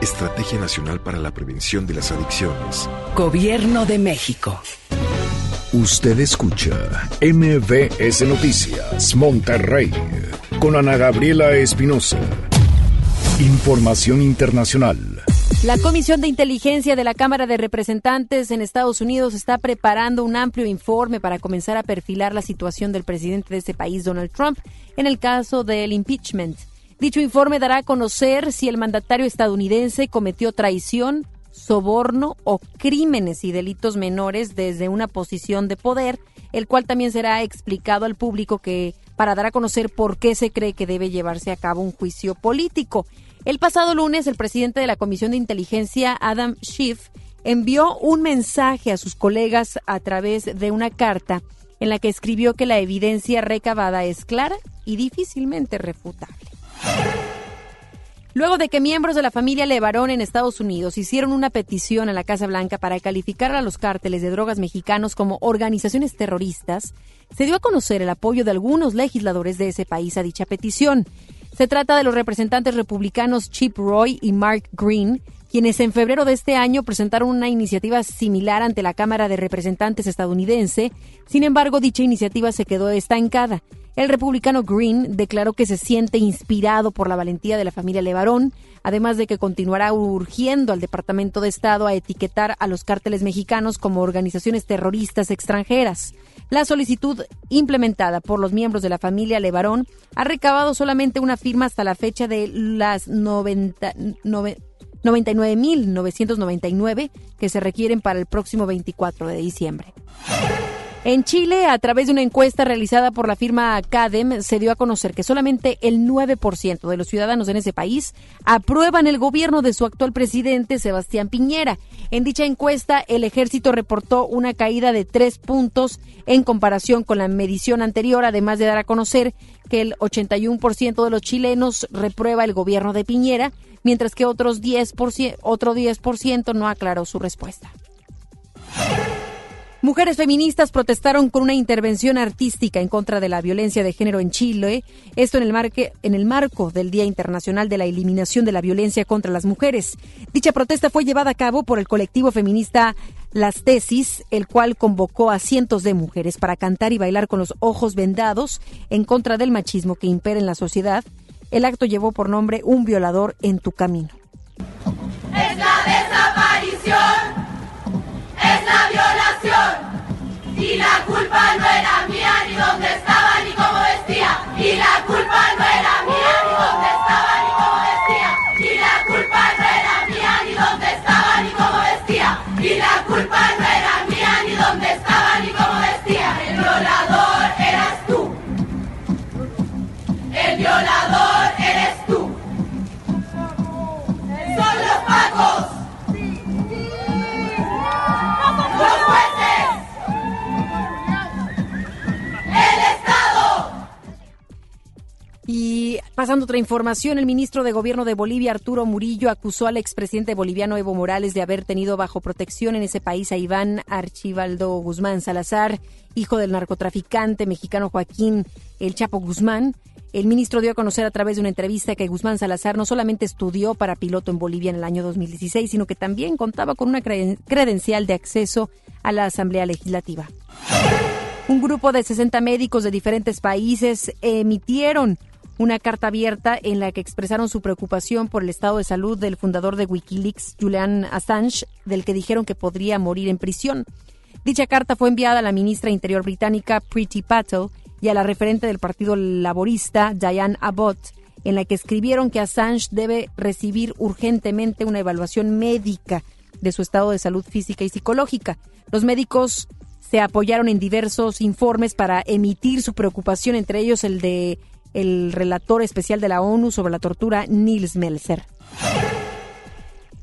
[0.00, 2.88] Estrategia Nacional para la Prevención de las Adicciones.
[3.16, 4.60] Gobierno de México.
[5.72, 9.90] Usted escucha MBS Noticias Monterrey
[10.60, 12.16] con Ana Gabriela Espinosa.
[13.40, 14.98] Información internacional.
[15.64, 20.36] La Comisión de Inteligencia de la Cámara de Representantes en Estados Unidos está preparando un
[20.36, 24.58] amplio informe para comenzar a perfilar la situación del presidente de ese país, Donald Trump,
[24.96, 26.56] en el caso del impeachment.
[27.00, 33.52] Dicho informe dará a conocer si el mandatario estadounidense cometió traición, soborno o crímenes y
[33.52, 36.18] delitos menores desde una posición de poder,
[36.52, 40.50] el cual también será explicado al público que para dar a conocer por qué se
[40.50, 43.06] cree que debe llevarse a cabo un juicio político.
[43.44, 47.10] El pasado lunes, el presidente de la Comisión de Inteligencia, Adam Schiff,
[47.44, 51.42] envió un mensaje a sus colegas a través de una carta
[51.78, 56.57] en la que escribió que la evidencia recabada es clara y difícilmente refutable.
[58.38, 62.12] Luego de que miembros de la familia Levarón en Estados Unidos hicieron una petición a
[62.12, 66.94] la Casa Blanca para calificar a los cárteles de drogas mexicanos como organizaciones terroristas,
[67.36, 71.04] se dio a conocer el apoyo de algunos legisladores de ese país a dicha petición.
[71.56, 75.20] Se trata de los representantes republicanos Chip Roy y Mark Green,
[75.50, 80.06] quienes en febrero de este año presentaron una iniciativa similar ante la Cámara de Representantes
[80.06, 80.92] estadounidense.
[81.26, 83.62] Sin embargo, dicha iniciativa se quedó estancada.
[83.96, 88.52] El republicano Green declaró que se siente inspirado por la valentía de la familia Levarón,
[88.84, 93.76] además de que continuará urgiendo al Departamento de Estado a etiquetar a los cárteles mexicanos
[93.76, 96.14] como organizaciones terroristas extranjeras.
[96.48, 101.66] La solicitud implementada por los miembros de la familia Levarón ha recabado solamente una firma
[101.66, 103.94] hasta la fecha de las 90,
[105.04, 109.94] 99.999 que se requieren para el próximo 24 de diciembre.
[111.04, 114.76] En Chile, a través de una encuesta realizada por la firma CADEM, se dio a
[114.76, 119.72] conocer que solamente el 9% de los ciudadanos en ese país aprueban el gobierno de
[119.72, 121.78] su actual presidente, Sebastián Piñera.
[122.10, 127.28] En dicha encuesta, el ejército reportó una caída de tres puntos en comparación con la
[127.28, 129.34] medición anterior, además de dar a conocer
[129.70, 133.52] que el 81% de los chilenos reprueba el gobierno de Piñera,
[133.82, 137.72] mientras que otros 10%, otro 10% no aclaró su respuesta.
[139.80, 144.32] Mujeres feministas protestaron con una intervención artística en contra de la violencia de género en
[144.32, 144.82] Chile,
[145.14, 149.04] esto en el, en el marco del Día Internacional de la Eliminación de la Violencia
[149.04, 149.96] contra las Mujeres.
[150.32, 152.96] Dicha protesta fue llevada a cabo por el colectivo feminista
[153.30, 157.54] Las Tesis, el cual convocó a cientos de mujeres para cantar y bailar con los
[157.60, 158.60] ojos vendados
[158.90, 161.04] en contra del machismo que impera en la sociedad.
[161.50, 164.10] El acto llevó por nombre Un violador en tu camino.
[165.34, 167.38] Es la desaparición
[168.42, 169.70] es la violación.
[170.56, 173.17] Y la culpa no era mía, ni dónde estaba,
[206.18, 210.76] pasando otra información, el ministro de Gobierno de Bolivia, Arturo Murillo, acusó al expresidente boliviano
[210.76, 215.78] Evo Morales de haber tenido bajo protección en ese país a Iván Archibaldo Guzmán Salazar,
[216.16, 218.46] hijo del narcotraficante mexicano Joaquín
[218.80, 219.76] El Chapo Guzmán.
[220.12, 223.24] El ministro dio a conocer a través de una entrevista que Guzmán Salazar no solamente
[223.24, 227.00] estudió para piloto en Bolivia en el año 2016, sino que también contaba con una
[227.00, 228.70] credencial de acceso
[229.04, 230.28] a la Asamblea Legislativa.
[231.46, 235.16] Un grupo de 60 médicos de diferentes países emitieron
[235.58, 239.36] una carta abierta en la que expresaron su preocupación por el estado de salud del
[239.36, 243.84] fundador de Wikileaks, Julian Assange, del que dijeron que podría morir en prisión.
[244.44, 247.66] Dicha carta fue enviada a la ministra Interior británica Priti Patel
[248.00, 250.98] y a la referente del Partido Laborista, Diane Abbott,
[251.44, 256.22] en la que escribieron que Assange debe recibir urgentemente una evaluación médica
[256.60, 258.58] de su estado de salud física y psicológica.
[258.92, 259.68] Los médicos
[260.00, 264.58] se apoyaron en diversos informes para emitir su preocupación, entre ellos el de
[264.94, 268.44] el relator especial de la ONU sobre la tortura, Nils Melzer.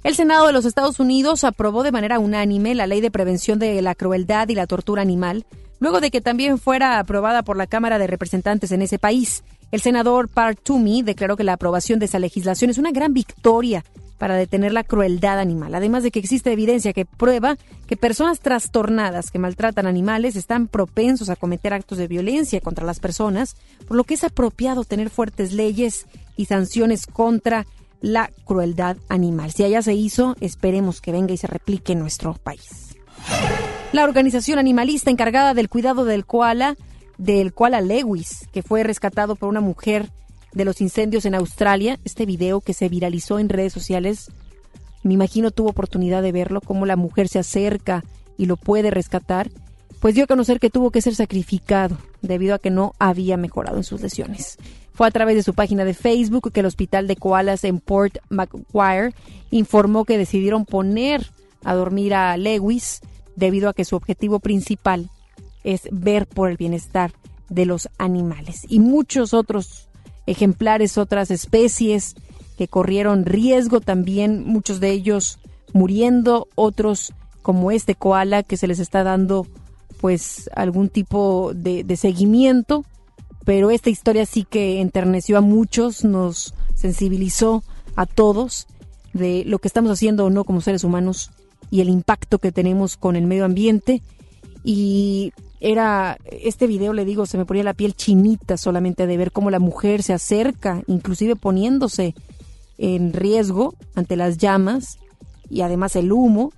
[0.03, 3.82] El Senado de los Estados Unidos aprobó de manera unánime la ley de prevención de
[3.82, 5.45] la crueldad y la tortura animal,
[5.80, 9.43] luego de que también fuera aprobada por la Cámara de Representantes en ese país.
[9.72, 13.84] El senador Park Toomey declaró que la aprobación de esa legislación es una gran victoria
[14.18, 17.57] para detener la crueldad animal, además de que existe evidencia que prueba
[17.88, 22.99] que personas trastornadas que maltratan animales están propensos a cometer actos de violencia contra las
[22.99, 23.55] personas,
[23.88, 26.05] por lo que es apropiado tener fuertes leyes
[26.38, 27.66] y sanciones contra
[28.01, 29.51] la crueldad animal.
[29.51, 32.95] Si allá se hizo, esperemos que venga y se replique en nuestro país.
[33.91, 36.76] La organización animalista encargada del cuidado del koala,
[37.18, 40.11] del koala Lewis, que fue rescatado por una mujer
[40.56, 44.32] de los incendios en Australia, este video que se viralizó en redes sociales,
[45.03, 48.03] me imagino tuvo oportunidad de verlo, cómo la mujer se acerca
[48.38, 49.51] y lo puede rescatar,
[49.99, 53.78] pues dio a conocer que tuvo que ser sacrificado debido a que no había mejorado
[53.78, 54.58] en sus lesiones.
[54.93, 58.18] Fue a través de su página de Facebook que el hospital de koalas en Port
[58.30, 59.14] Macquarie
[59.51, 61.30] informó que decidieron poner
[61.66, 63.01] a dormir a Lewis
[63.36, 65.10] debido a que su objetivo principal
[65.66, 67.12] es ver por el bienestar
[67.49, 69.89] de los animales y muchos otros
[70.26, 72.15] ejemplares, otras especies
[72.57, 75.39] que corrieron riesgo también, muchos de ellos
[75.73, 79.45] muriendo, otros como este koala que se les está dando
[80.01, 82.86] pues algún tipo de, de seguimiento,
[83.43, 87.63] pero esta historia sí que enterneció a muchos, nos sensibilizó
[87.95, 88.67] a todos
[89.13, 91.32] de lo que estamos haciendo o no como seres humanos
[91.71, 94.01] y el impacto que tenemos con el medio ambiente.
[94.63, 95.32] Y
[95.66, 99.49] era, este video le digo, se me ponía la piel chinita solamente de ver cómo
[99.49, 102.13] la mujer se acerca, inclusive poniéndose
[102.78, 104.99] en riesgo ante las llamas
[105.49, 106.53] y además el humo,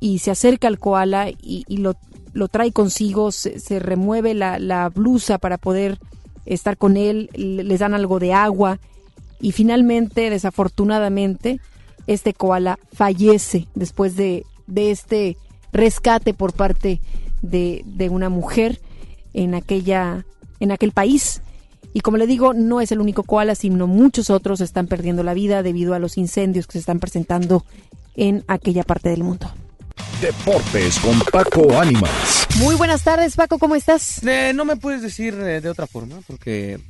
[0.00, 1.96] y se acerca al koala y, lo,
[2.34, 5.98] lo, trae consigo, se, se remueve la, la, blusa para poder
[6.44, 8.78] estar con él, les dan algo de agua
[9.40, 11.58] y finalmente, desafortunadamente,
[12.06, 15.38] este koala fallece después de, de este
[15.72, 18.80] rescate por parte de, de, una mujer
[19.32, 20.24] en aquella
[20.58, 21.42] en aquel país
[21.92, 25.34] y como le digo no es el único koala sino muchos otros están perdiendo la
[25.34, 27.64] vida debido a los incendios que se están presentando
[28.14, 29.52] en aquella parte del mundo.
[30.20, 32.46] Deportes con Paco Ánimas.
[32.58, 34.22] Muy buenas tardes, Paco, ¿cómo estás?
[34.22, 36.80] Eh, no me puedes decir eh, de otra forma, porque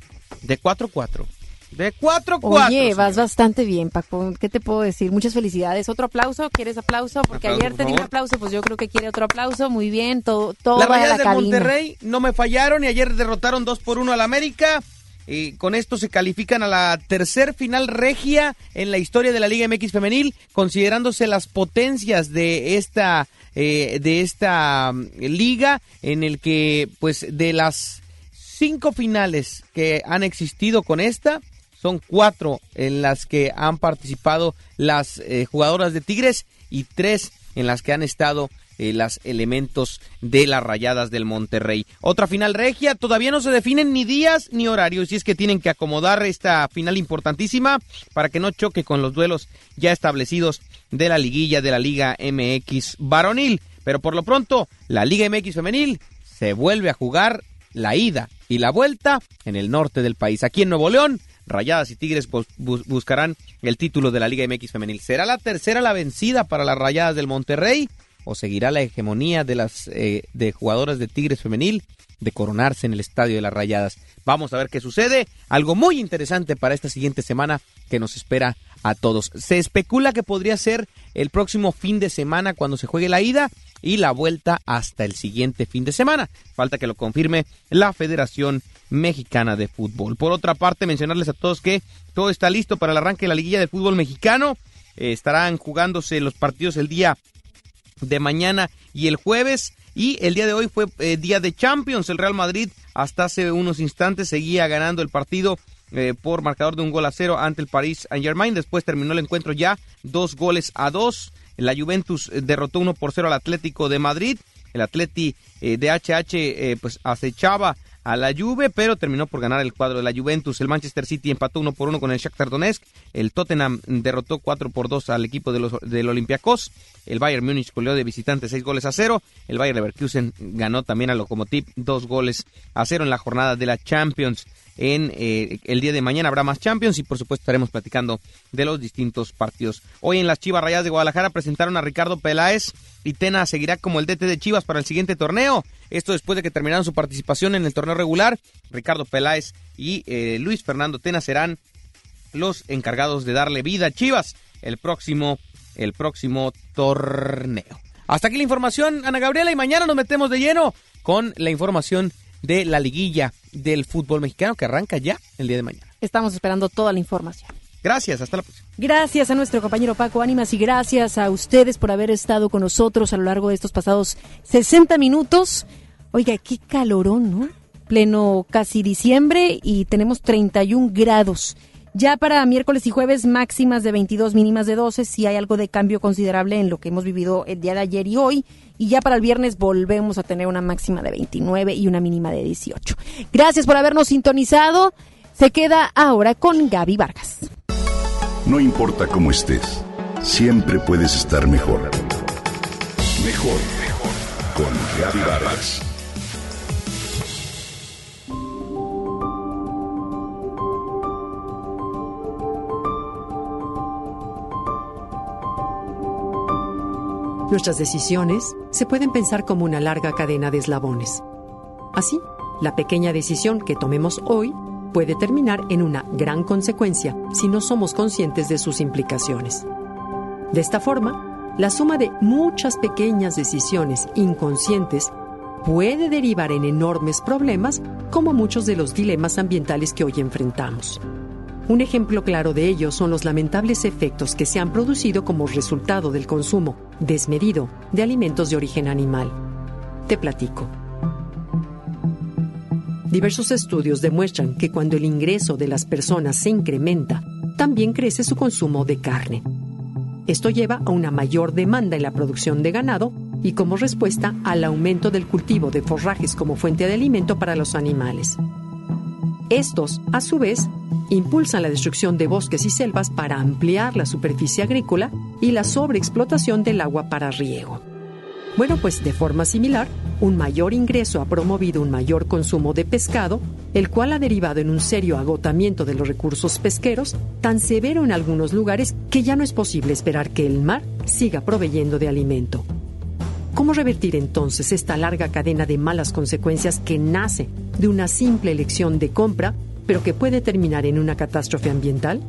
[0.43, 1.25] de 4-4.
[1.71, 2.39] De 4-4.
[2.43, 4.33] Oye, vas bastante bien, Paco.
[4.39, 5.11] ¿Qué te puedo decir?
[5.11, 5.89] Muchas felicidades.
[5.89, 6.49] ¿Otro aplauso?
[6.49, 7.21] ¿Quieres aplauso?
[7.23, 9.69] Porque ayer te di un aplauso, pues yo creo que quiere otro aplauso.
[9.69, 13.79] Muy bien, todo, todo Las Rayadas de Monterrey no me fallaron y ayer derrotaron 2
[13.79, 14.81] por 1 al América.
[15.29, 19.49] Y con esto se califican a la tercer final regia en la historia de la
[19.49, 26.39] Liga MX femenil, considerándose las potencias de esta eh, de esta mm, liga en el
[26.39, 28.01] que pues de las
[28.31, 31.41] cinco finales que han existido con esta
[31.81, 37.67] son cuatro en las que han participado las eh, jugadoras de Tigres y tres en
[37.67, 38.49] las que han estado
[38.79, 41.87] eh, los elementos de las rayadas del Monterrey.
[41.99, 45.59] Otra final regia, todavía no se definen ni días ni horarios, y es que tienen
[45.59, 47.79] que acomodar esta final importantísima
[48.13, 49.47] para que no choque con los duelos
[49.77, 50.61] ya establecidos
[50.91, 53.61] de la liguilla de la Liga MX varonil.
[53.83, 58.59] Pero por lo pronto, la Liga MX femenil se vuelve a jugar la ida y
[58.59, 60.43] la vuelta en el norte del país.
[60.43, 62.27] Aquí en Nuevo León, Rayadas y Tigres
[62.57, 64.99] buscarán el título de la Liga MX femenil.
[64.99, 67.89] ¿Será la tercera la vencida para las Rayadas del Monterrey?
[68.27, 71.83] o seguirá la hegemonía de las eh, de jugadoras de Tigres femenil
[72.19, 73.97] de coronarse en el estadio de las Rayadas.
[74.25, 75.27] Vamos a ver qué sucede.
[75.47, 79.31] Algo muy interesante para esta siguiente semana que nos espera a todos.
[79.35, 83.49] Se especula que podría ser el próximo fin de semana cuando se juegue la ida
[83.81, 86.29] y la vuelta hasta el siguiente fin de semana.
[86.53, 90.15] Falta que lo confirme la Federación Mexicana de Fútbol.
[90.15, 91.81] Por otra parte, mencionarles a todos que
[92.13, 94.57] todo está listo para el arranque de la liguilla de fútbol mexicano.
[94.95, 97.17] Eh, estarán jugándose los partidos el día
[98.01, 102.09] de mañana y el jueves Y el día de hoy fue eh, día de Champions.
[102.09, 105.57] El Real Madrid hasta hace unos instantes seguía ganando el partido
[105.91, 108.53] eh, por marcador de un gol a cero ante el Paris Saint Germain.
[108.53, 111.33] Después terminó el encuentro ya dos goles a dos.
[111.55, 114.37] La Juventus derrotó uno por cero al Atlético de Madrid.
[114.73, 117.75] El Atleti de HH pues acechaba
[118.07, 120.61] a la Juve, pero terminó por ganar el cuadro de la Juventus.
[120.61, 122.81] El Manchester City empató uno por uno con el Shakhtar Donetsk.
[123.11, 126.71] El Tottenham derrotó cuatro por dos al equipo de los, del Olympiacos.
[127.05, 129.21] El Bayern Múnich goleó de visitante seis goles a cero.
[129.49, 133.65] El Bayern Leverkusen ganó también al Lokomotiv dos goles a cero en la jornada de
[133.65, 134.45] la Champions
[134.77, 138.19] en eh, el día de mañana habrá más Champions y por supuesto estaremos platicando
[138.51, 139.81] de los distintos partidos.
[140.01, 142.73] Hoy en las Chivas Rayadas de Guadalajara presentaron a Ricardo Peláez
[143.03, 145.63] y Tena seguirá como el DT de Chivas para el siguiente torneo.
[145.89, 148.39] Esto después de que terminaron su participación en el torneo regular.
[148.71, 151.57] Ricardo Peláez y eh, Luis Fernando Tena serán
[152.33, 155.39] los encargados de darle vida a Chivas el próximo,
[155.75, 157.79] el próximo torneo.
[158.07, 160.73] Hasta aquí la información, Ana Gabriela, y mañana nos metemos de lleno
[161.03, 165.63] con la información de la liguilla del fútbol mexicano que arranca ya el día de
[165.63, 165.87] mañana.
[166.01, 167.49] Estamos esperando toda la información.
[167.83, 168.67] Gracias, hasta la próxima.
[168.77, 173.13] Gracias a nuestro compañero Paco Ánimas y gracias a ustedes por haber estado con nosotros
[173.13, 175.65] a lo largo de estos pasados 60 minutos.
[176.11, 177.49] Oiga, qué calorón, ¿no?
[177.87, 181.55] Pleno casi diciembre y tenemos 31 grados.
[181.97, 185.67] Ya para miércoles y jueves máximas de 22, mínimas de 12, si hay algo de
[185.67, 188.45] cambio considerable en lo que hemos vivido el día de ayer y hoy.
[188.77, 192.29] Y ya para el viernes volvemos a tener una máxima de 29 y una mínima
[192.29, 192.93] de 18.
[193.33, 194.93] Gracias por habernos sintonizado.
[195.33, 197.39] Se queda ahora con Gaby Vargas.
[198.45, 199.83] No importa cómo estés,
[200.21, 201.89] siempre puedes estar mejor.
[203.25, 204.11] Mejor, mejor.
[204.53, 205.86] Con Gaby Vargas.
[217.49, 221.23] Nuestras decisiones se pueden pensar como una larga cadena de eslabones.
[221.93, 222.19] Así,
[222.61, 224.53] la pequeña decisión que tomemos hoy
[224.91, 229.65] puede terminar en una gran consecuencia si no somos conscientes de sus implicaciones.
[230.51, 235.09] De esta forma, la suma de muchas pequeñas decisiones inconscientes
[235.63, 237.81] puede derivar en enormes problemas
[238.11, 240.99] como muchos de los dilemas ambientales que hoy enfrentamos.
[241.69, 246.11] Un ejemplo claro de ello son los lamentables efectos que se han producido como resultado
[246.11, 249.31] del consumo desmedido de alimentos de origen animal.
[250.07, 250.67] Te platico.
[253.11, 257.23] Diversos estudios demuestran que cuando el ingreso de las personas se incrementa,
[257.57, 259.43] también crece su consumo de carne.
[260.27, 264.63] Esto lleva a una mayor demanda en la producción de ganado y como respuesta al
[264.63, 268.37] aumento del cultivo de forrajes como fuente de alimento para los animales.
[269.49, 270.67] Estos, a su vez,
[271.09, 275.11] impulsan la destrucción de bosques y selvas para ampliar la superficie agrícola
[275.41, 277.81] y la sobreexplotación del agua para riego.
[278.57, 279.87] Bueno, pues de forma similar,
[280.19, 283.39] un mayor ingreso ha promovido un mayor consumo de pescado,
[283.75, 288.11] el cual ha derivado en un serio agotamiento de los recursos pesqueros, tan severo en
[288.11, 292.65] algunos lugares que ya no es posible esperar que el mar siga proveyendo de alimento.
[293.53, 298.97] ¿Cómo revertir entonces esta larga cadena de malas consecuencias que nace de una simple elección
[298.97, 299.53] de compra
[299.87, 302.21] pero que puede terminar en una catástrofe ambiental?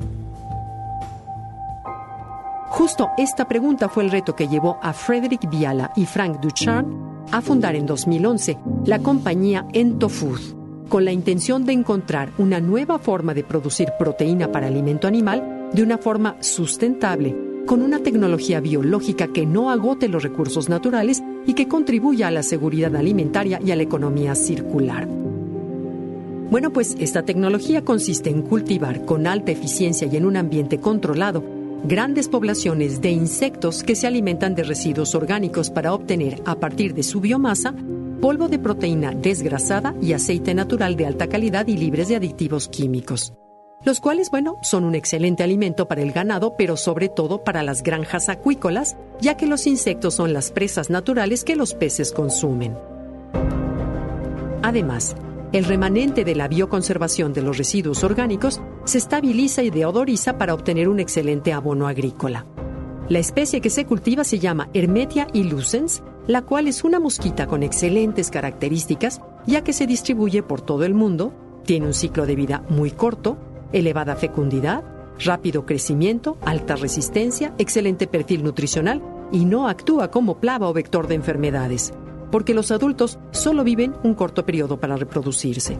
[2.78, 6.94] Justo esta pregunta fue el reto que llevó a Frederick Viala y Frank Ducharme
[7.32, 13.34] a fundar en 2011 la compañía Entofood, con la intención de encontrar una nueva forma
[13.34, 17.34] de producir proteína para alimento animal de una forma sustentable,
[17.66, 22.44] con una tecnología biológica que no agote los recursos naturales y que contribuya a la
[22.44, 25.08] seguridad alimentaria y a la economía circular.
[26.48, 31.57] Bueno, pues esta tecnología consiste en cultivar con alta eficiencia y en un ambiente controlado
[31.84, 37.02] grandes poblaciones de insectos que se alimentan de residuos orgánicos para obtener, a partir de
[37.02, 37.74] su biomasa,
[38.20, 43.32] polvo de proteína desgrasada y aceite natural de alta calidad y libres de aditivos químicos.
[43.84, 47.84] Los cuales, bueno, son un excelente alimento para el ganado, pero sobre todo para las
[47.84, 52.76] granjas acuícolas, ya que los insectos son las presas naturales que los peces consumen.
[54.62, 55.14] Además,
[55.52, 60.88] el remanente de la bioconservación de los residuos orgánicos se estabiliza y deodoriza para obtener
[60.88, 62.46] un excelente abono agrícola.
[63.08, 67.62] La especie que se cultiva se llama Hermetia illucens, la cual es una mosquita con
[67.62, 71.32] excelentes características, ya que se distribuye por todo el mundo,
[71.64, 73.38] tiene un ciclo de vida muy corto,
[73.72, 74.82] elevada fecundidad,
[75.18, 81.14] rápido crecimiento, alta resistencia, excelente perfil nutricional y no actúa como plava o vector de
[81.14, 81.92] enfermedades
[82.30, 85.78] porque los adultos solo viven un corto periodo para reproducirse.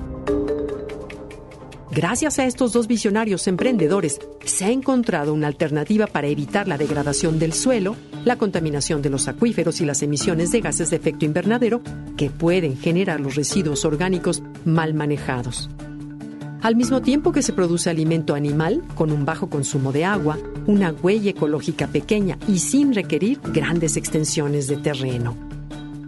[1.99, 7.41] Gracias a estos dos visionarios emprendedores, se ha encontrado una alternativa para evitar la degradación
[7.41, 11.83] del suelo, la contaminación de los acuíferos y las emisiones de gases de efecto invernadero
[12.17, 15.71] que pueden generar los residuos orgánicos mal manejados.
[16.63, 20.39] Al mismo tiempo que se produce alimento animal con un bajo consumo de agua,
[20.69, 25.48] una huella ecológica pequeña y sin requerir grandes extensiones de terreno.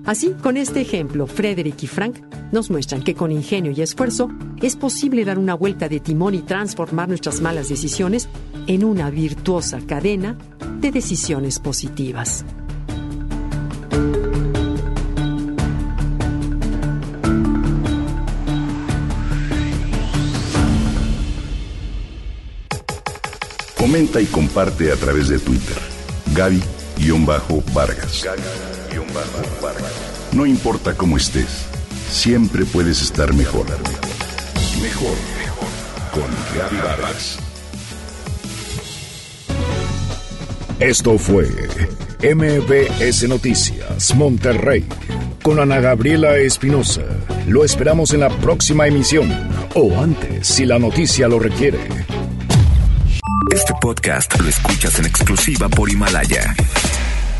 [0.05, 2.17] Así, con este ejemplo, Frederick y Frank
[2.53, 4.31] nos muestran que con ingenio y esfuerzo
[4.61, 8.29] es posible dar una vuelta de timón y transformar nuestras malas decisiones
[8.67, 10.37] en una virtuosa cadena
[10.81, 12.45] de decisiones positivas.
[23.77, 25.77] Comenta y comparte a través de Twitter.
[26.35, 28.25] Gaby-Vargas.
[30.33, 31.67] No importa cómo estés,
[32.11, 33.67] siempre puedes estar mejor.
[34.81, 35.69] Mejor, mejor.
[36.13, 37.39] Con Vargas.
[40.79, 41.49] Esto fue
[42.23, 44.87] MBS Noticias Monterrey
[45.43, 47.03] con Ana Gabriela Espinosa.
[47.47, 49.31] Lo esperamos en la próxima emisión
[49.75, 51.81] o antes si la noticia lo requiere.
[53.53, 56.55] Este podcast lo escuchas en exclusiva por Himalaya.